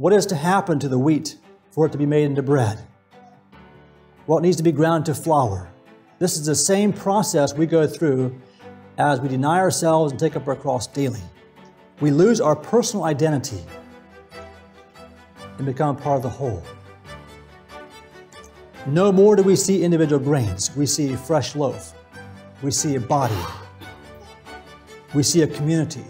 What 0.00 0.14
is 0.14 0.24
to 0.26 0.34
happen 0.34 0.78
to 0.78 0.88
the 0.88 0.98
wheat 0.98 1.36
for 1.72 1.84
it 1.84 1.92
to 1.92 1.98
be 1.98 2.06
made 2.06 2.24
into 2.24 2.42
bread? 2.42 2.82
What 4.24 4.42
needs 4.42 4.56
to 4.56 4.62
be 4.62 4.72
ground 4.72 5.04
to 5.04 5.14
flour? 5.14 5.70
This 6.18 6.38
is 6.38 6.46
the 6.46 6.54
same 6.54 6.94
process 6.94 7.52
we 7.52 7.66
go 7.66 7.86
through 7.86 8.34
as 8.96 9.20
we 9.20 9.28
deny 9.28 9.58
ourselves 9.58 10.10
and 10.10 10.18
take 10.18 10.36
up 10.36 10.48
our 10.48 10.56
cross 10.56 10.86
daily. 10.86 11.20
We 12.00 12.12
lose 12.12 12.40
our 12.40 12.56
personal 12.56 13.04
identity 13.04 13.62
and 15.58 15.66
become 15.66 15.96
part 15.96 16.16
of 16.16 16.22
the 16.22 16.30
whole. 16.30 16.62
No 18.86 19.12
more 19.12 19.36
do 19.36 19.42
we 19.42 19.54
see 19.54 19.84
individual 19.84 20.24
grains. 20.24 20.74
We 20.74 20.86
see 20.86 21.12
a 21.12 21.18
fresh 21.18 21.54
loaf. 21.54 21.92
We 22.62 22.70
see 22.70 22.94
a 22.94 23.00
body. 23.00 23.36
We 25.12 25.22
see 25.24 25.42
a 25.42 25.46
community. 25.46 26.04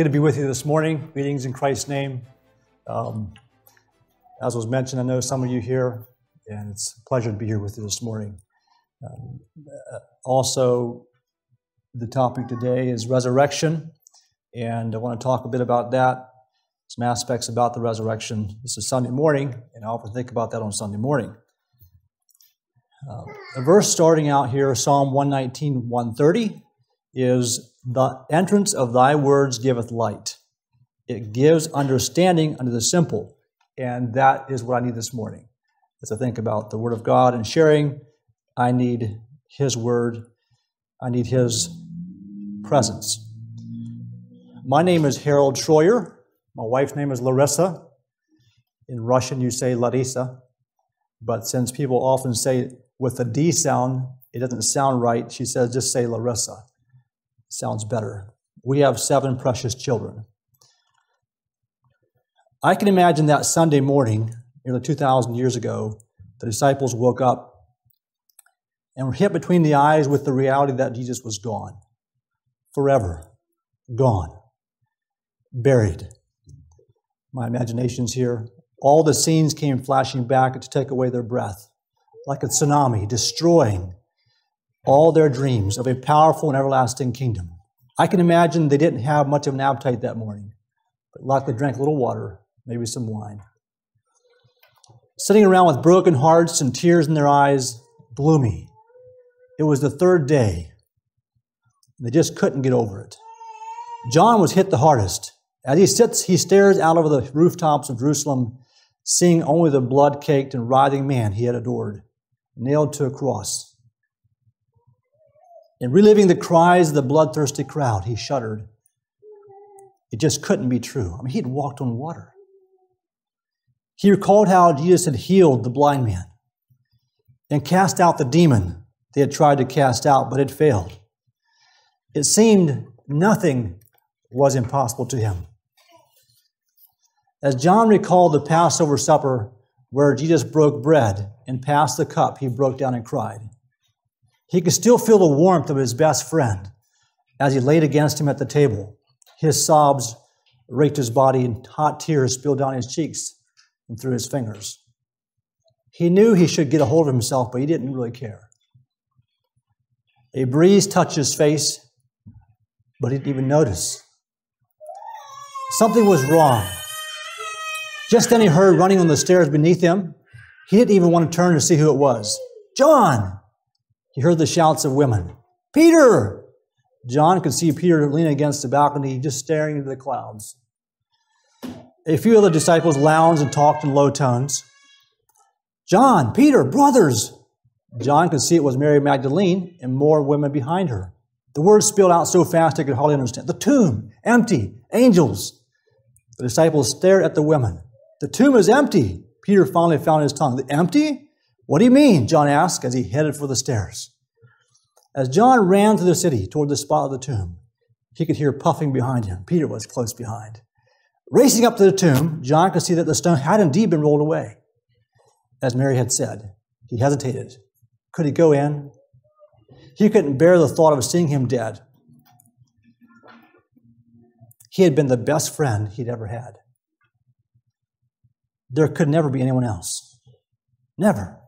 Good 0.00 0.04
to 0.04 0.10
be 0.10 0.18
with 0.18 0.38
you 0.38 0.46
this 0.46 0.64
morning. 0.64 1.10
Greetings 1.12 1.44
in 1.44 1.52
Christ's 1.52 1.86
name. 1.86 2.22
Um, 2.86 3.34
as 4.40 4.56
was 4.56 4.66
mentioned, 4.66 4.98
I 4.98 5.04
know 5.04 5.20
some 5.20 5.44
of 5.44 5.50
you 5.50 5.60
here, 5.60 6.06
and 6.46 6.70
it's 6.70 6.98
a 6.98 7.06
pleasure 7.06 7.30
to 7.30 7.36
be 7.36 7.44
here 7.44 7.58
with 7.58 7.76
you 7.76 7.82
this 7.82 8.00
morning. 8.00 8.40
Um, 9.06 9.40
uh, 9.68 9.98
also, 10.24 11.04
the 11.92 12.06
topic 12.06 12.48
today 12.48 12.88
is 12.88 13.08
resurrection, 13.08 13.90
and 14.54 14.94
I 14.94 14.96
want 14.96 15.20
to 15.20 15.22
talk 15.22 15.44
a 15.44 15.48
bit 15.48 15.60
about 15.60 15.90
that, 15.90 16.30
some 16.86 17.02
aspects 17.02 17.50
about 17.50 17.74
the 17.74 17.82
resurrection. 17.82 18.58
This 18.62 18.78
is 18.78 18.88
Sunday 18.88 19.10
morning, 19.10 19.54
and 19.74 19.84
I 19.84 19.88
often 19.88 20.14
think 20.14 20.30
about 20.30 20.50
that 20.52 20.62
on 20.62 20.72
Sunday 20.72 20.96
morning. 20.96 21.36
Uh, 23.06 23.24
a 23.56 23.62
verse 23.62 23.92
starting 23.92 24.30
out 24.30 24.48
here, 24.48 24.74
Psalm 24.74 25.12
119, 25.12 25.90
130, 25.90 26.62
is 27.12 27.69
the 27.84 28.24
entrance 28.30 28.74
of 28.74 28.92
thy 28.92 29.14
words 29.14 29.58
giveth 29.58 29.90
light. 29.90 30.36
It 31.08 31.32
gives 31.32 31.66
understanding 31.68 32.56
unto 32.58 32.70
the 32.70 32.80
simple. 32.80 33.36
And 33.78 34.14
that 34.14 34.50
is 34.50 34.62
what 34.62 34.82
I 34.82 34.84
need 34.84 34.94
this 34.94 35.14
morning. 35.14 35.48
As 36.02 36.12
I 36.12 36.16
think 36.16 36.38
about 36.38 36.70
the 36.70 36.78
Word 36.78 36.92
of 36.92 37.02
God 37.02 37.34
and 37.34 37.46
sharing, 37.46 38.00
I 38.56 38.72
need 38.72 39.20
His 39.48 39.76
Word. 39.76 40.18
I 41.02 41.10
need 41.10 41.26
His 41.26 41.68
presence. 42.64 43.26
My 44.64 44.82
name 44.82 45.04
is 45.04 45.24
Harold 45.24 45.56
Schroyer. 45.56 46.16
My 46.54 46.64
wife's 46.64 46.94
name 46.94 47.10
is 47.10 47.20
Larissa. 47.20 47.82
In 48.88 49.00
Russian, 49.00 49.40
you 49.40 49.50
say 49.50 49.74
Larissa. 49.74 50.40
But 51.22 51.46
since 51.46 51.72
people 51.72 51.96
often 51.96 52.34
say 52.34 52.70
with 52.98 53.18
a 53.20 53.24
D 53.24 53.52
sound, 53.52 54.06
it 54.32 54.40
doesn't 54.40 54.62
sound 54.62 55.00
right, 55.00 55.32
she 55.32 55.44
says 55.44 55.72
just 55.72 55.92
say 55.92 56.06
Larissa. 56.06 56.64
Sounds 57.50 57.84
better. 57.84 58.32
We 58.64 58.78
have 58.80 59.00
seven 59.00 59.36
precious 59.36 59.74
children. 59.74 60.24
I 62.62 62.76
can 62.76 62.88
imagine 62.88 63.26
that 63.26 63.44
Sunday 63.44 63.80
morning, 63.80 64.34
nearly 64.64 64.80
2,000 64.80 65.34
years 65.34 65.56
ago, 65.56 66.00
the 66.38 66.46
disciples 66.46 66.94
woke 66.94 67.20
up 67.20 67.54
and 68.96 69.06
were 69.06 69.12
hit 69.12 69.32
between 69.32 69.62
the 69.62 69.74
eyes 69.74 70.06
with 70.08 70.24
the 70.24 70.32
reality 70.32 70.74
that 70.74 70.94
Jesus 70.94 71.22
was 71.24 71.38
gone 71.38 71.76
forever, 72.72 73.26
gone, 73.96 74.38
buried. 75.52 76.06
My 77.32 77.48
imagination's 77.48 78.14
here. 78.14 78.46
All 78.80 79.02
the 79.02 79.14
scenes 79.14 79.54
came 79.54 79.82
flashing 79.82 80.26
back 80.26 80.60
to 80.60 80.68
take 80.68 80.90
away 80.90 81.10
their 81.10 81.22
breath, 81.24 81.68
like 82.26 82.44
a 82.44 82.46
tsunami, 82.46 83.08
destroying 83.08 83.94
all 84.86 85.12
their 85.12 85.28
dreams 85.28 85.78
of 85.78 85.86
a 85.86 85.94
powerful 85.94 86.48
and 86.48 86.56
everlasting 86.56 87.12
kingdom. 87.12 87.50
I 87.98 88.06
can 88.06 88.20
imagine 88.20 88.68
they 88.68 88.78
didn't 88.78 89.00
have 89.00 89.28
much 89.28 89.46
of 89.46 89.54
an 89.54 89.60
appetite 89.60 90.00
that 90.00 90.16
morning, 90.16 90.52
but 91.12 91.24
likely 91.24 91.54
drank 91.54 91.76
a 91.76 91.78
little 91.78 91.96
water, 91.96 92.40
maybe 92.66 92.86
some 92.86 93.06
wine. 93.06 93.40
Sitting 95.18 95.44
around 95.44 95.66
with 95.66 95.82
broken 95.82 96.14
hearts 96.14 96.60
and 96.60 96.74
tears 96.74 97.06
in 97.06 97.14
their 97.14 97.28
eyes, 97.28 97.78
gloomy. 98.14 98.68
It 99.58 99.64
was 99.64 99.82
the 99.82 99.90
third 99.90 100.26
day. 100.26 100.72
They 101.98 102.10
just 102.10 102.36
couldn't 102.36 102.62
get 102.62 102.72
over 102.72 103.02
it. 103.02 103.16
John 104.10 104.40
was 104.40 104.52
hit 104.52 104.70
the 104.70 104.78
hardest. 104.78 105.32
As 105.66 105.78
he 105.78 105.86
sits, 105.86 106.24
he 106.24 106.38
stares 106.38 106.78
out 106.78 106.96
over 106.96 107.10
the 107.10 107.30
rooftops 107.34 107.90
of 107.90 107.98
Jerusalem, 107.98 108.58
seeing 109.04 109.42
only 109.42 109.68
the 109.68 109.82
blood 109.82 110.22
caked 110.22 110.54
and 110.54 110.68
writhing 110.68 111.06
man 111.06 111.32
he 111.32 111.44
had 111.44 111.54
adored, 111.54 112.02
nailed 112.56 112.94
to 112.94 113.04
a 113.04 113.10
cross. 113.10 113.69
In 115.80 115.92
reliving 115.92 116.26
the 116.26 116.36
cries 116.36 116.90
of 116.90 116.94
the 116.94 117.02
bloodthirsty 117.02 117.64
crowd, 117.64 118.04
he 118.04 118.14
shuddered. 118.14 118.68
It 120.12 120.20
just 120.20 120.42
couldn't 120.42 120.68
be 120.68 120.80
true. 120.80 121.16
I 121.18 121.22
mean, 121.22 121.32
he'd 121.32 121.46
walked 121.46 121.80
on 121.80 121.96
water. 121.96 122.34
He 123.96 124.10
recalled 124.10 124.48
how 124.48 124.72
Jesus 124.72 125.06
had 125.06 125.16
healed 125.16 125.64
the 125.64 125.70
blind 125.70 126.04
man 126.04 126.24
and 127.50 127.64
cast 127.64 128.00
out 128.00 128.18
the 128.18 128.24
demon 128.24 128.84
they 129.14 129.20
had 129.20 129.32
tried 129.32 129.58
to 129.58 129.64
cast 129.64 130.06
out, 130.06 130.30
but 130.30 130.38
had 130.38 130.50
failed. 130.50 130.98
It 132.14 132.24
seemed 132.24 132.86
nothing 133.08 133.80
was 134.30 134.54
impossible 134.54 135.06
to 135.06 135.16
him. 135.16 135.46
As 137.42 137.54
John 137.54 137.88
recalled 137.88 138.32
the 138.32 138.40
Passover 138.40 138.96
supper 138.96 139.50
where 139.90 140.14
Jesus 140.14 140.44
broke 140.44 140.82
bread 140.82 141.32
and 141.48 141.62
passed 141.62 141.96
the 141.96 142.06
cup, 142.06 142.38
he 142.38 142.48
broke 142.48 142.78
down 142.78 142.94
and 142.94 143.04
cried. 143.04 143.40
He 144.50 144.60
could 144.60 144.72
still 144.72 144.98
feel 144.98 145.18
the 145.18 145.28
warmth 145.28 145.70
of 145.70 145.76
his 145.76 145.94
best 145.94 146.28
friend 146.28 146.70
as 147.38 147.54
he 147.54 147.60
laid 147.60 147.82
against 147.82 148.20
him 148.20 148.28
at 148.28 148.38
the 148.38 148.44
table. 148.44 148.98
His 149.38 149.64
sobs 149.64 150.14
raked 150.68 150.96
his 150.96 151.10
body, 151.10 151.44
and 151.44 151.66
hot 151.66 152.00
tears 152.00 152.34
spilled 152.34 152.58
down 152.58 152.74
his 152.74 152.86
cheeks 152.86 153.36
and 153.88 153.98
through 153.98 154.12
his 154.12 154.26
fingers. 154.26 154.82
He 155.90 156.10
knew 156.10 156.34
he 156.34 156.46
should 156.46 156.70
get 156.70 156.80
a 156.80 156.84
hold 156.84 157.08
of 157.08 157.14
himself, 157.14 157.50
but 157.52 157.60
he 157.60 157.66
didn't 157.66 157.92
really 157.92 158.10
care. 158.10 158.48
A 160.34 160.44
breeze 160.44 160.86
touched 160.86 161.16
his 161.16 161.34
face, 161.34 161.80
but 163.00 163.10
he 163.10 163.18
didn't 163.18 163.30
even 163.30 163.48
notice. 163.48 164.02
Something 165.72 166.06
was 166.06 166.24
wrong. 166.24 166.66
Just 168.10 168.30
then 168.30 168.40
he 168.40 168.46
heard 168.48 168.78
running 168.78 168.98
on 168.98 169.08
the 169.08 169.16
stairs 169.16 169.48
beneath 169.48 169.80
him. 169.80 170.14
He 170.68 170.76
didn't 170.76 170.94
even 170.94 171.10
want 171.10 171.30
to 171.30 171.36
turn 171.36 171.54
to 171.54 171.60
see 171.60 171.76
who 171.76 171.90
it 171.90 171.96
was. 171.96 172.38
John! 172.76 173.39
He 174.12 174.20
heard 174.20 174.38
the 174.38 174.46
shouts 174.46 174.84
of 174.84 174.92
women. 174.92 175.36
Peter! 175.72 176.44
John 177.08 177.40
could 177.40 177.54
see 177.54 177.72
Peter 177.72 178.10
leaning 178.10 178.32
against 178.32 178.62
the 178.62 178.68
balcony, 178.68 179.18
just 179.18 179.38
staring 179.38 179.78
into 179.78 179.88
the 179.88 179.96
clouds. 179.96 180.56
A 182.06 182.16
few 182.16 182.36
of 182.36 182.42
the 182.42 182.50
disciples 182.50 182.96
lounged 182.96 183.42
and 183.42 183.52
talked 183.52 183.84
in 183.84 183.94
low 183.94 184.10
tones. 184.10 184.64
John, 185.88 186.32
Peter, 186.32 186.64
brothers! 186.64 187.32
John 188.00 188.28
could 188.28 188.40
see 188.40 188.56
it 188.56 188.64
was 188.64 188.76
Mary 188.76 189.00
Magdalene 189.00 189.76
and 189.80 189.94
more 189.94 190.22
women 190.22 190.52
behind 190.52 190.88
her. 190.88 191.12
The 191.54 191.62
words 191.62 191.86
spilled 191.86 192.12
out 192.12 192.24
so 192.24 192.44
fast 192.44 192.78
he 192.78 192.84
could 192.84 192.94
hardly 192.94 193.14
understand. 193.14 193.48
The 193.48 193.54
tomb, 193.54 194.10
empty, 194.24 194.74
angels. 194.92 195.60
The 196.38 196.44
disciples 196.44 196.96
stared 196.96 197.24
at 197.24 197.34
the 197.34 197.42
women. 197.42 197.82
The 198.20 198.28
tomb 198.28 198.54
is 198.54 198.68
empty. 198.68 199.24
Peter 199.42 199.66
finally 199.66 199.98
found 199.98 200.22
his 200.22 200.32
tongue. 200.32 200.56
The 200.56 200.72
empty? 200.72 201.29
What 201.70 201.78
do 201.78 201.84
you 201.84 201.92
mean? 201.92 202.26
John 202.26 202.48
asked 202.48 202.84
as 202.84 202.94
he 202.94 203.04
headed 203.04 203.36
for 203.36 203.46
the 203.46 203.54
stairs. 203.54 204.10
As 205.14 205.28
John 205.28 205.60
ran 205.68 205.96
through 205.96 206.08
the 206.08 206.16
city 206.16 206.48
toward 206.48 206.68
the 206.68 206.76
spot 206.76 207.04
of 207.04 207.12
the 207.12 207.24
tomb, 207.24 207.58
he 208.12 208.26
could 208.26 208.34
hear 208.34 208.52
puffing 208.52 208.92
behind 208.92 209.26
him. 209.26 209.44
Peter 209.46 209.68
was 209.68 209.86
close 209.86 210.12
behind. 210.12 210.62
Racing 211.30 211.64
up 211.64 211.76
to 211.76 211.84
the 211.84 211.96
tomb, 211.96 212.42
John 212.42 212.72
could 212.72 212.82
see 212.82 212.94
that 212.94 213.06
the 213.06 213.14
stone 213.14 213.36
had 213.36 213.60
indeed 213.60 213.88
been 213.88 214.00
rolled 214.00 214.20
away. 214.20 214.56
As 215.62 215.76
Mary 215.76 215.96
had 215.96 216.10
said, 216.10 216.54
he 216.88 216.98
hesitated. 216.98 217.58
Could 218.10 218.26
he 218.26 218.32
go 218.32 218.50
in? 218.50 218.90
He 219.94 220.10
couldn't 220.10 220.38
bear 220.38 220.58
the 220.58 220.66
thought 220.66 220.92
of 220.92 221.04
seeing 221.04 221.28
him 221.28 221.46
dead. 221.46 221.82
He 224.70 224.82
had 224.82 224.96
been 224.96 225.06
the 225.06 225.16
best 225.16 225.54
friend 225.54 225.86
he'd 225.86 226.08
ever 226.08 226.26
had. 226.26 226.54
There 228.68 228.88
could 228.88 229.08
never 229.08 229.30
be 229.30 229.40
anyone 229.40 229.62
else. 229.62 230.18
Never. 230.98 231.39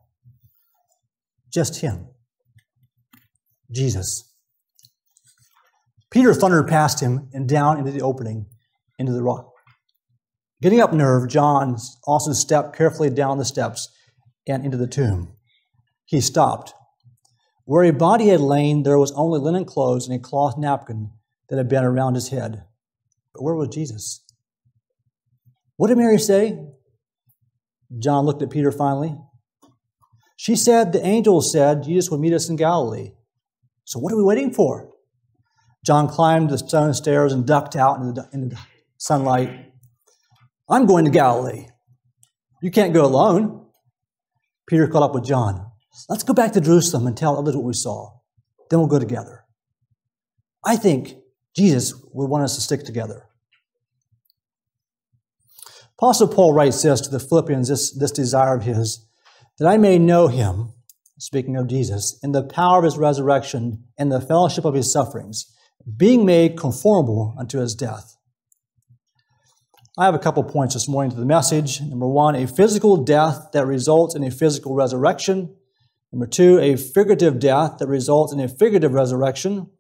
Just 1.52 1.80
him. 1.80 2.08
Jesus. 3.70 4.32
Peter 6.10 6.34
thundered 6.34 6.68
past 6.68 7.00
him 7.00 7.28
and 7.32 7.48
down 7.48 7.78
into 7.78 7.90
the 7.90 8.02
opening 8.02 8.46
into 8.98 9.12
the 9.12 9.22
rock. 9.22 9.50
Getting 10.60 10.80
up 10.80 10.92
nerve, 10.92 11.28
John 11.28 11.76
also 12.04 12.32
stepped 12.32 12.76
carefully 12.76 13.10
down 13.10 13.38
the 13.38 13.44
steps 13.44 13.88
and 14.46 14.64
into 14.64 14.76
the 14.76 14.86
tomb. 14.86 15.34
He 16.04 16.20
stopped. 16.20 16.72
Where 17.64 17.84
a 17.84 17.92
body 17.92 18.28
had 18.28 18.40
lain, 18.40 18.82
there 18.82 18.98
was 18.98 19.12
only 19.12 19.40
linen 19.40 19.64
clothes 19.64 20.06
and 20.06 20.16
a 20.16 20.22
cloth 20.22 20.56
napkin 20.58 21.10
that 21.48 21.56
had 21.56 21.68
been 21.68 21.84
around 21.84 22.14
his 22.14 22.28
head. 22.28 22.64
But 23.34 23.42
where 23.42 23.54
was 23.54 23.68
Jesus? 23.68 24.24
What 25.76 25.88
did 25.88 25.98
Mary 25.98 26.18
say? 26.18 26.64
John 27.98 28.24
looked 28.24 28.42
at 28.42 28.50
Peter 28.50 28.70
finally. 28.70 29.16
She 30.42 30.56
said, 30.56 30.92
the 30.92 31.06
angel 31.06 31.40
said 31.40 31.84
Jesus 31.84 32.10
would 32.10 32.18
meet 32.18 32.32
us 32.32 32.48
in 32.48 32.56
Galilee. 32.56 33.12
So 33.84 34.00
what 34.00 34.12
are 34.12 34.16
we 34.16 34.24
waiting 34.24 34.52
for? 34.52 34.90
John 35.86 36.08
climbed 36.08 36.50
the 36.50 36.58
stone 36.58 36.94
stairs 36.94 37.32
and 37.32 37.46
ducked 37.46 37.76
out 37.76 38.00
into 38.00 38.10
the, 38.10 38.28
into 38.32 38.48
the 38.48 38.58
sunlight. 38.96 39.72
I'm 40.68 40.86
going 40.86 41.04
to 41.04 41.12
Galilee. 41.12 41.68
You 42.60 42.72
can't 42.72 42.92
go 42.92 43.04
alone. 43.04 43.66
Peter 44.66 44.88
caught 44.88 45.04
up 45.04 45.14
with 45.14 45.24
John. 45.24 45.64
Let's 46.08 46.24
go 46.24 46.34
back 46.34 46.50
to 46.54 46.60
Jerusalem 46.60 47.06
and 47.06 47.16
tell 47.16 47.38
others 47.38 47.54
what 47.54 47.64
we 47.64 47.72
saw. 47.72 48.10
Then 48.68 48.80
we'll 48.80 48.88
go 48.88 48.98
together. 48.98 49.44
I 50.64 50.74
think 50.74 51.18
Jesus 51.54 51.94
would 52.12 52.28
want 52.28 52.42
us 52.42 52.56
to 52.56 52.60
stick 52.60 52.82
together. 52.82 53.28
Apostle 55.96 56.26
Paul 56.26 56.52
writes 56.52 56.82
this 56.82 57.00
to 57.02 57.10
the 57.10 57.20
Philippians, 57.20 57.68
this, 57.68 57.92
this 57.92 58.10
desire 58.10 58.56
of 58.56 58.64
his, 58.64 59.06
that 59.58 59.68
I 59.68 59.76
may 59.76 59.98
know 59.98 60.28
him, 60.28 60.72
speaking 61.18 61.56
of 61.56 61.68
Jesus, 61.68 62.18
in 62.22 62.32
the 62.32 62.42
power 62.42 62.78
of 62.78 62.84
his 62.84 62.98
resurrection 62.98 63.84
and 63.98 64.10
the 64.10 64.20
fellowship 64.20 64.64
of 64.64 64.74
his 64.74 64.92
sufferings, 64.92 65.52
being 65.96 66.24
made 66.24 66.56
conformable 66.56 67.34
unto 67.38 67.58
his 67.58 67.74
death. 67.74 68.16
I 69.98 70.06
have 70.06 70.14
a 70.14 70.18
couple 70.18 70.42
points 70.44 70.72
this 70.72 70.88
morning 70.88 71.10
to 71.10 71.18
the 71.18 71.26
message. 71.26 71.82
Number 71.82 72.08
one, 72.08 72.34
a 72.34 72.46
physical 72.46 72.96
death 72.96 73.48
that 73.52 73.66
results 73.66 74.14
in 74.14 74.24
a 74.24 74.30
physical 74.30 74.74
resurrection. 74.74 75.54
Number 76.10 76.26
two, 76.26 76.58
a 76.60 76.76
figurative 76.76 77.38
death 77.38 77.76
that 77.78 77.88
results 77.88 78.32
in 78.32 78.40
a 78.40 78.48
figurative 78.48 78.92
resurrection. 78.92 79.70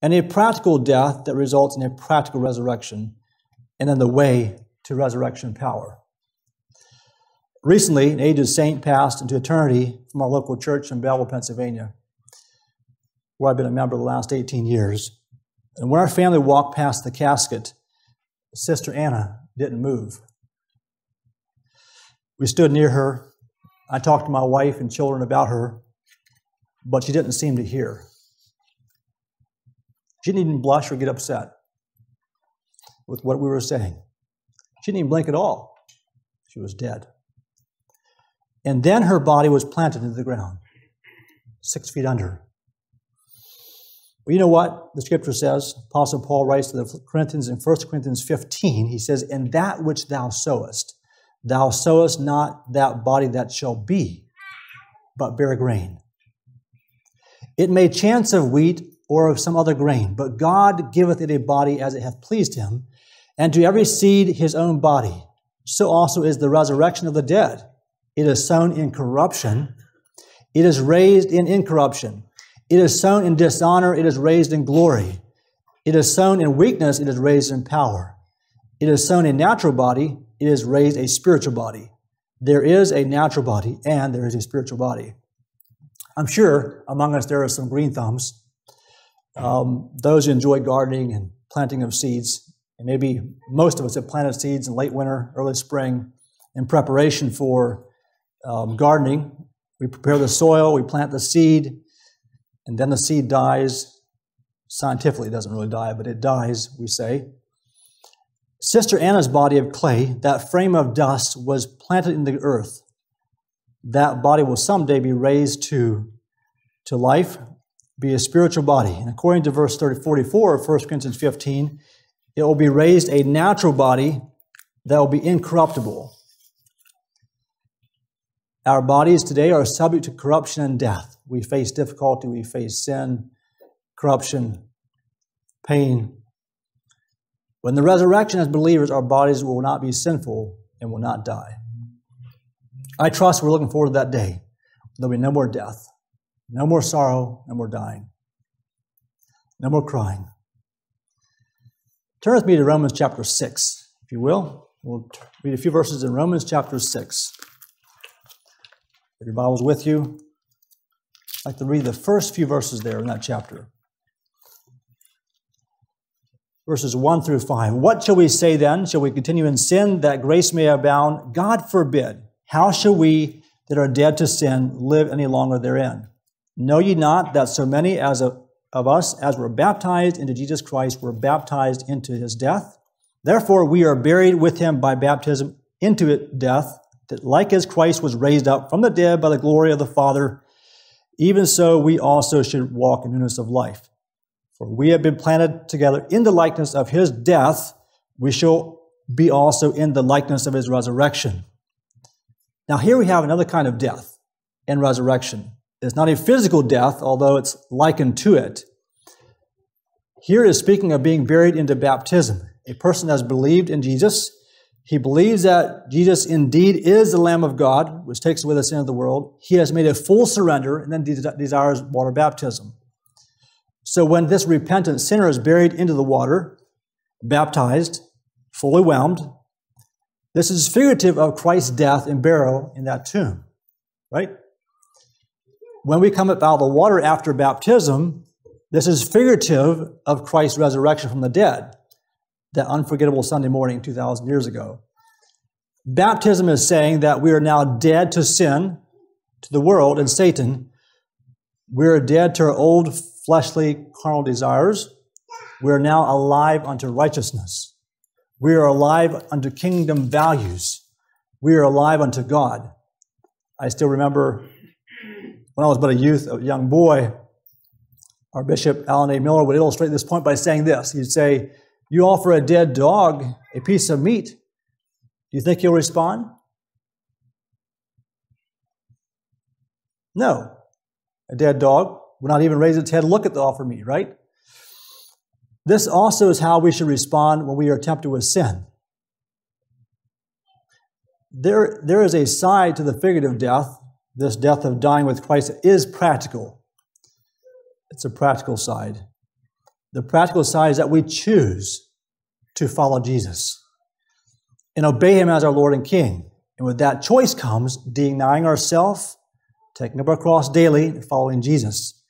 And 0.00 0.14
a 0.14 0.22
practical 0.22 0.78
death 0.78 1.24
that 1.26 1.34
results 1.34 1.76
in 1.76 1.82
a 1.82 1.90
practical 1.90 2.40
resurrection. 2.40 3.16
And 3.78 3.86
then 3.86 3.98
the 3.98 4.08
way 4.08 4.56
to 4.84 4.94
resurrection 4.94 5.52
power. 5.52 5.99
Recently, 7.62 8.10
an 8.10 8.20
aged 8.20 8.48
saint 8.48 8.80
passed 8.80 9.20
into 9.20 9.36
eternity 9.36 9.98
from 10.10 10.22
our 10.22 10.28
local 10.28 10.56
church 10.56 10.90
in 10.90 11.02
Belleville, 11.02 11.26
Pennsylvania, 11.26 11.92
where 13.36 13.50
I've 13.50 13.58
been 13.58 13.66
a 13.66 13.70
member 13.70 13.96
the 13.96 14.02
last 14.02 14.32
18 14.32 14.64
years. 14.64 15.18
And 15.76 15.90
when 15.90 16.00
our 16.00 16.08
family 16.08 16.38
walked 16.38 16.74
past 16.74 17.04
the 17.04 17.10
casket, 17.10 17.74
Sister 18.54 18.94
Anna 18.94 19.40
didn't 19.58 19.82
move. 19.82 20.20
We 22.38 22.46
stood 22.46 22.72
near 22.72 22.88
her. 22.88 23.30
I 23.90 23.98
talked 23.98 24.24
to 24.24 24.30
my 24.30 24.42
wife 24.42 24.80
and 24.80 24.90
children 24.90 25.20
about 25.20 25.48
her, 25.48 25.82
but 26.86 27.04
she 27.04 27.12
didn't 27.12 27.32
seem 27.32 27.56
to 27.56 27.64
hear. 27.64 28.04
She 30.24 30.32
didn't 30.32 30.48
even 30.48 30.62
blush 30.62 30.90
or 30.90 30.96
get 30.96 31.08
upset 31.08 31.52
with 33.06 33.22
what 33.22 33.38
we 33.38 33.48
were 33.48 33.60
saying. 33.60 34.00
She 34.82 34.92
didn't 34.92 35.00
even 35.00 35.10
blink 35.10 35.28
at 35.28 35.34
all. 35.34 35.74
She 36.48 36.58
was 36.58 36.72
dead. 36.72 37.06
And 38.64 38.82
then 38.82 39.02
her 39.02 39.18
body 39.18 39.48
was 39.48 39.64
planted 39.64 40.02
into 40.02 40.14
the 40.14 40.24
ground, 40.24 40.58
six 41.60 41.90
feet 41.90 42.04
under. 42.04 42.42
But 44.24 44.34
you 44.34 44.38
know 44.38 44.48
what 44.48 44.90
the 44.94 45.02
scripture 45.02 45.32
says? 45.32 45.74
Apostle 45.90 46.20
Paul 46.20 46.46
writes 46.46 46.70
to 46.70 46.76
the 46.76 47.00
Corinthians 47.10 47.48
in 47.48 47.56
1 47.56 47.76
Corinthians 47.90 48.22
15, 48.22 48.86
he 48.86 48.98
says, 48.98 49.22
In 49.22 49.50
that 49.50 49.82
which 49.82 50.08
thou 50.08 50.28
sowest, 50.28 50.94
thou 51.42 51.70
sowest 51.70 52.20
not 52.20 52.72
that 52.72 53.02
body 53.02 53.26
that 53.28 53.50
shall 53.50 53.74
be, 53.74 54.26
but 55.16 55.36
bare 55.36 55.56
grain. 55.56 55.98
It 57.56 57.70
may 57.70 57.88
chance 57.88 58.32
of 58.32 58.50
wheat 58.50 58.82
or 59.08 59.28
of 59.28 59.40
some 59.40 59.56
other 59.56 59.74
grain, 59.74 60.14
but 60.14 60.36
God 60.36 60.92
giveth 60.92 61.20
it 61.20 61.30
a 61.30 61.38
body 61.38 61.80
as 61.80 61.94
it 61.94 62.02
hath 62.02 62.20
pleased 62.20 62.54
him, 62.54 62.86
and 63.36 63.52
to 63.52 63.64
every 63.64 63.84
seed 63.84 64.36
his 64.36 64.54
own 64.54 64.80
body. 64.80 65.24
So 65.64 65.90
also 65.90 66.22
is 66.22 66.38
the 66.38 66.48
resurrection 66.48 67.06
of 67.06 67.14
the 67.14 67.22
dead. 67.22 67.62
It 68.16 68.26
is 68.26 68.46
sown 68.46 68.72
in 68.72 68.90
corruption, 68.90 69.74
it 70.54 70.64
is 70.64 70.80
raised 70.80 71.30
in 71.30 71.46
incorruption. 71.46 72.24
It 72.68 72.78
is 72.78 73.00
sown 73.00 73.24
in 73.24 73.34
dishonor, 73.36 73.94
it 73.94 74.06
is 74.06 74.16
raised 74.16 74.52
in 74.52 74.64
glory. 74.64 75.20
It 75.84 75.96
is 75.96 76.14
sown 76.14 76.40
in 76.40 76.56
weakness, 76.56 77.00
it 77.00 77.08
is 77.08 77.18
raised 77.18 77.50
in 77.50 77.64
power. 77.64 78.16
It 78.78 78.88
is 78.88 79.06
sown 79.06 79.26
a 79.26 79.32
natural 79.32 79.72
body, 79.72 80.18
it 80.38 80.46
is 80.46 80.64
raised 80.64 80.96
a 80.96 81.08
spiritual 81.08 81.52
body. 81.52 81.90
There 82.40 82.62
is 82.62 82.90
a 82.92 83.04
natural 83.04 83.44
body 83.44 83.78
and 83.84 84.14
there 84.14 84.26
is 84.26 84.34
a 84.34 84.40
spiritual 84.40 84.78
body. 84.78 85.14
I'm 86.16 86.26
sure 86.26 86.84
among 86.88 87.14
us 87.14 87.26
there 87.26 87.42
are 87.42 87.48
some 87.48 87.68
green 87.68 87.92
thumbs, 87.92 88.42
um, 89.36 89.90
those 90.02 90.26
who 90.26 90.32
enjoy 90.32 90.60
gardening 90.60 91.12
and 91.12 91.30
planting 91.52 91.82
of 91.82 91.94
seeds. 91.94 92.52
And 92.78 92.86
maybe 92.86 93.20
most 93.50 93.78
of 93.78 93.84
us 93.84 93.94
have 93.94 94.08
planted 94.08 94.34
seeds 94.34 94.66
in 94.66 94.74
late 94.74 94.92
winter, 94.92 95.32
early 95.36 95.54
spring 95.54 96.12
in 96.54 96.66
preparation 96.66 97.30
for 97.30 97.86
um, 98.44 98.76
gardening. 98.76 99.30
We 99.78 99.86
prepare 99.86 100.18
the 100.18 100.28
soil, 100.28 100.74
we 100.74 100.82
plant 100.82 101.10
the 101.10 101.20
seed, 101.20 101.80
and 102.66 102.78
then 102.78 102.90
the 102.90 102.96
seed 102.96 103.28
dies. 103.28 104.00
Scientifically, 104.68 105.28
it 105.28 105.32
doesn't 105.32 105.52
really 105.52 105.68
die, 105.68 105.94
but 105.94 106.06
it 106.06 106.20
dies, 106.20 106.70
we 106.78 106.86
say. 106.86 107.26
Sister 108.60 108.98
Anna's 108.98 109.26
body 109.26 109.56
of 109.56 109.72
clay, 109.72 110.16
that 110.20 110.50
frame 110.50 110.74
of 110.74 110.94
dust, 110.94 111.34
was 111.42 111.66
planted 111.66 112.14
in 112.14 112.24
the 112.24 112.38
earth. 112.42 112.82
That 113.82 114.22
body 114.22 114.42
will 114.42 114.56
someday 114.56 115.00
be 115.00 115.12
raised 115.12 115.62
to, 115.70 116.12
to 116.84 116.96
life, 116.96 117.38
be 117.98 118.12
a 118.12 118.18
spiritual 118.18 118.62
body. 118.62 118.92
And 118.92 119.08
according 119.08 119.44
to 119.44 119.50
verse 119.50 119.78
30, 119.78 120.02
44 120.02 120.54
of 120.54 120.68
1 120.68 120.78
Corinthians 120.80 121.16
15, 121.16 121.78
it 122.36 122.42
will 122.42 122.54
be 122.54 122.68
raised 122.68 123.08
a 123.08 123.22
natural 123.22 123.72
body 123.72 124.20
that 124.84 124.98
will 124.98 125.06
be 125.06 125.24
incorruptible. 125.24 126.14
Our 128.66 128.82
bodies 128.82 129.24
today 129.24 129.52
are 129.52 129.64
subject 129.64 130.04
to 130.04 130.10
corruption 130.10 130.62
and 130.62 130.78
death. 130.78 131.16
We 131.26 131.42
face 131.42 131.70
difficulty, 131.70 132.28
we 132.28 132.42
face 132.42 132.84
sin, 132.84 133.30
corruption, 133.96 134.68
pain. 135.66 136.18
When 137.62 137.74
the 137.74 137.82
resurrection 137.82 138.38
as 138.38 138.48
believers, 138.48 138.90
our 138.90 139.02
bodies 139.02 139.42
will 139.42 139.62
not 139.62 139.80
be 139.80 139.92
sinful 139.92 140.58
and 140.80 140.90
will 140.90 140.98
not 140.98 141.24
die. 141.24 141.54
I 142.98 143.08
trust 143.08 143.42
we're 143.42 143.50
looking 143.50 143.70
forward 143.70 143.88
to 143.88 143.92
that 143.94 144.10
day. 144.10 144.42
There'll 144.98 145.10
be 145.10 145.16
no 145.16 145.32
more 145.32 145.48
death, 145.48 145.86
no 146.50 146.66
more 146.66 146.82
sorrow, 146.82 147.42
no 147.48 147.54
more 147.54 147.68
dying, 147.68 148.10
no 149.58 149.70
more 149.70 149.84
crying. 149.84 150.26
Turn 152.20 152.34
with 152.34 152.44
me 152.44 152.56
to 152.56 152.64
Romans 152.64 152.92
chapter 152.92 153.24
6, 153.24 153.94
if 154.04 154.12
you 154.12 154.20
will. 154.20 154.68
We'll 154.82 155.08
read 155.42 155.54
a 155.54 155.56
few 155.56 155.70
verses 155.70 156.02
in 156.02 156.12
Romans 156.12 156.44
chapter 156.44 156.78
6. 156.78 157.32
If 159.20 159.26
your 159.26 159.34
Bible's 159.34 159.62
with 159.62 159.86
you, 159.86 160.18
I'd 161.44 161.50
like 161.50 161.56
to 161.58 161.66
read 161.66 161.84
the 161.84 161.92
first 161.92 162.34
few 162.34 162.46
verses 162.46 162.80
there 162.80 162.98
in 162.98 163.06
that 163.08 163.20
chapter. 163.20 163.68
Verses 166.66 166.96
1 166.96 167.20
through 167.20 167.40
5. 167.40 167.74
What 167.74 168.02
shall 168.02 168.16
we 168.16 168.28
say 168.28 168.56
then? 168.56 168.86
Shall 168.86 169.02
we 169.02 169.10
continue 169.10 169.44
in 169.44 169.58
sin 169.58 170.00
that 170.00 170.22
grace 170.22 170.54
may 170.54 170.68
abound? 170.68 171.34
God 171.34 171.70
forbid. 171.70 172.22
How 172.46 172.70
shall 172.70 172.94
we 172.94 173.42
that 173.68 173.76
are 173.76 173.88
dead 173.88 174.16
to 174.18 174.26
sin 174.26 174.72
live 174.78 175.10
any 175.10 175.26
longer 175.26 175.58
therein? 175.58 176.08
Know 176.56 176.78
ye 176.78 176.94
not 176.94 177.34
that 177.34 177.48
so 177.50 177.66
many 177.66 177.98
as 177.98 178.22
of, 178.22 178.42
of 178.72 178.88
us 178.88 179.20
as 179.20 179.36
were 179.36 179.50
baptized 179.50 180.16
into 180.16 180.32
Jesus 180.32 180.62
Christ 180.62 181.02
were 181.02 181.12
baptized 181.12 181.86
into 181.90 182.12
his 182.12 182.34
death? 182.34 182.78
Therefore 183.22 183.66
we 183.66 183.84
are 183.84 183.96
buried 183.96 184.36
with 184.36 184.58
him 184.58 184.80
by 184.80 184.94
baptism 184.94 185.58
into 185.78 186.08
it, 186.08 186.38
death 186.38 186.79
that 187.10 187.24
like 187.24 187.52
as 187.52 187.66
Christ 187.66 188.02
was 188.02 188.16
raised 188.16 188.48
up 188.48 188.70
from 188.70 188.80
the 188.80 188.88
dead 188.88 189.20
by 189.20 189.28
the 189.28 189.38
glory 189.38 189.70
of 189.70 189.78
the 189.78 189.86
Father, 189.86 190.42
even 191.18 191.46
so 191.46 191.78
we 191.78 191.98
also 191.98 192.42
should 192.42 192.72
walk 192.72 193.04
in 193.04 193.12
newness 193.12 193.38
of 193.38 193.48
life. 193.48 193.90
For 194.54 194.68
we 194.68 194.88
have 194.88 195.02
been 195.02 195.16
planted 195.16 195.68
together 195.68 196.06
in 196.10 196.22
the 196.22 196.30
likeness 196.30 196.74
of 196.74 196.90
his 196.90 197.10
death, 197.10 197.74
we 198.18 198.32
shall 198.32 198.80
be 199.12 199.30
also 199.30 199.72
in 199.72 199.92
the 199.92 200.02
likeness 200.02 200.46
of 200.46 200.54
his 200.54 200.68
resurrection. 200.68 201.44
Now, 202.68 202.78
here 202.78 202.96
we 202.96 203.06
have 203.06 203.24
another 203.24 203.44
kind 203.44 203.66
of 203.66 203.78
death 203.78 204.18
and 204.68 204.80
resurrection. 204.80 205.52
It's 205.82 205.96
not 205.96 206.08
a 206.08 206.16
physical 206.16 206.62
death, 206.62 207.02
although 207.02 207.36
it's 207.36 207.56
likened 207.70 208.16
to 208.18 208.34
it. 208.34 208.64
Here 210.22 210.44
is 210.44 210.58
speaking 210.58 210.92
of 210.92 211.02
being 211.02 211.24
buried 211.24 211.56
into 211.56 211.74
baptism. 211.74 212.42
A 212.66 212.74
person 212.74 213.08
has 213.08 213.22
believed 213.22 213.70
in 213.70 213.82
Jesus 213.82 214.30
he 214.90 214.98
believes 214.98 215.44
that 215.44 215.88
Jesus 215.88 216.26
indeed 216.26 216.74
is 216.74 217.12
the 217.12 217.18
Lamb 217.18 217.44
of 217.44 217.54
God, 217.54 218.04
which 218.08 218.18
takes 218.18 218.42
away 218.42 218.56
the 218.56 218.64
sin 218.64 218.80
of 218.80 218.86
the 218.86 218.92
world. 218.92 219.38
He 219.40 219.54
has 219.54 219.72
made 219.72 219.86
a 219.86 219.94
full 219.94 220.26
surrender 220.26 220.80
and 220.80 220.92
then 220.92 221.04
desires 221.04 221.80
water 221.80 222.10
baptism. 222.10 222.72
So 223.84 224.04
when 224.04 224.26
this 224.26 224.46
repentant 224.46 225.00
sinner 225.00 225.28
is 225.28 225.38
buried 225.38 225.74
into 225.74 225.92
the 225.92 226.02
water, 226.02 226.58
baptized, 227.22 228.02
fully 228.50 228.82
whelmed, 228.82 229.20
this 230.34 230.50
is 230.50 230.66
figurative 230.66 231.16
of 231.16 231.36
Christ's 231.36 231.70
death 231.70 232.08
and 232.08 232.20
burial 232.20 232.72
in 232.74 232.82
that 232.86 233.06
tomb, 233.06 233.44
right? 234.10 234.30
When 235.84 236.00
we 236.00 236.10
come 236.10 236.30
up 236.30 236.42
out 236.42 236.54
of 236.54 236.58
the 236.58 236.66
water 236.66 237.00
after 237.00 237.32
baptism, 237.32 238.24
this 238.72 238.88
is 238.88 239.04
figurative 239.04 239.92
of 240.04 240.24
Christ's 240.24 240.58
resurrection 240.58 241.10
from 241.10 241.20
the 241.20 241.28
dead 241.28 241.76
that 242.52 242.66
unforgettable 242.66 243.22
Sunday 243.22 243.48
morning 243.48 243.80
2,000 243.80 244.26
years 244.26 244.46
ago. 244.46 244.80
Baptism 245.86 246.48
is 246.48 246.66
saying 246.66 247.00
that 247.00 247.20
we 247.20 247.32
are 247.32 247.40
now 247.40 247.64
dead 247.64 248.12
to 248.12 248.24
sin 248.24 248.78
to 249.42 249.52
the 249.52 249.60
world 249.60 249.98
and 249.98 250.10
Satan. 250.10 250.70
We're 251.70 252.00
dead 252.00 252.34
to 252.36 252.44
our 252.44 252.54
old 252.54 252.94
fleshly 253.24 253.86
carnal 254.02 254.22
desires. 254.22 254.94
We 255.62 255.72
are 255.72 255.78
now 255.78 256.10
alive 256.10 256.64
unto 256.64 256.88
righteousness. 256.88 257.74
We 258.38 258.54
are 258.54 258.66
alive 258.66 259.24
unto 259.30 259.50
kingdom 259.50 260.10
values. 260.10 260.84
We 261.40 261.54
are 261.54 261.62
alive 261.62 262.00
unto 262.00 262.22
God. 262.22 262.70
I 263.58 263.68
still 263.68 263.88
remember 263.88 264.44
when 265.54 265.64
I 265.64 265.68
was 265.68 265.78
but 265.78 265.90
a 265.90 265.94
youth, 265.94 266.28
a 266.30 266.42
young 266.42 266.68
boy, 266.68 267.12
our 268.32 268.44
Bishop 268.44 268.84
Alan 268.88 269.10
A. 269.10 269.20
Miller 269.20 269.44
would 269.44 269.56
illustrate 269.56 269.88
this 269.88 270.04
point 270.04 270.24
by 270.24 270.34
saying 270.34 270.64
this. 270.64 270.92
He'd 270.92 271.04
say, 271.04 271.50
You 271.90 272.04
offer 272.04 272.32
a 272.32 272.40
dead 272.40 272.72
dog 272.72 273.24
a 273.54 273.60
piece 273.60 273.90
of 273.90 274.00
meat. 274.00 274.26
Do 274.26 275.36
you 275.36 275.40
think 275.40 275.60
he'll 275.60 275.72
respond? 275.72 276.26
No. 280.14 280.56
A 281.30 281.36
dead 281.36 281.58
dog 281.58 282.00
would 282.20 282.28
not 282.28 282.42
even 282.42 282.58
raise 282.58 282.76
its 282.76 282.90
head 282.90 283.02
to 283.02 283.06
look 283.06 283.26
at 283.26 283.34
the 283.34 283.40
offered 283.40 283.66
meat, 283.66 283.86
right? 283.86 284.14
This 285.66 285.86
also 285.86 286.30
is 286.30 286.38
how 286.38 286.58
we 286.58 286.72
should 286.72 286.86
respond 286.86 287.46
when 287.46 287.56
we 287.56 287.68
are 287.68 287.78
tempted 287.78 288.08
with 288.08 288.24
sin. 288.24 288.66
There, 291.32 291.80
there 291.84 292.02
is 292.02 292.14
a 292.14 292.26
side 292.26 292.76
to 292.76 292.82
the 292.82 292.98
figurative 292.98 293.38
death, 293.38 293.78
this 294.14 294.36
death 294.36 294.64
of 294.64 294.80
dying 294.80 295.06
with 295.06 295.22
Christ 295.22 295.52
is 295.62 295.86
practical. 295.86 296.62
It's 297.90 298.04
a 298.04 298.10
practical 298.10 298.56
side. 298.56 299.06
The 299.92 300.02
practical 300.02 300.44
side 300.44 300.70
is 300.70 300.76
that 300.76 300.90
we 300.90 301.02
choose 301.02 301.88
to 302.54 302.68
follow 302.68 303.00
Jesus 303.00 303.62
and 304.76 304.86
obey 304.86 305.14
him 305.14 305.28
as 305.28 305.44
our 305.44 305.50
Lord 305.50 305.74
and 305.74 305.84
King. 305.84 306.30
And 306.58 306.66
with 306.66 306.78
that 306.78 307.02
choice 307.02 307.34
comes 307.34 307.76
denying 307.78 308.46
ourselves, 308.46 309.16
taking 309.74 310.00
up 310.00 310.08
our 310.08 310.16
cross 310.16 310.48
daily, 310.48 310.86
and 310.86 311.04
following 311.04 311.42
Jesus. 311.42 312.00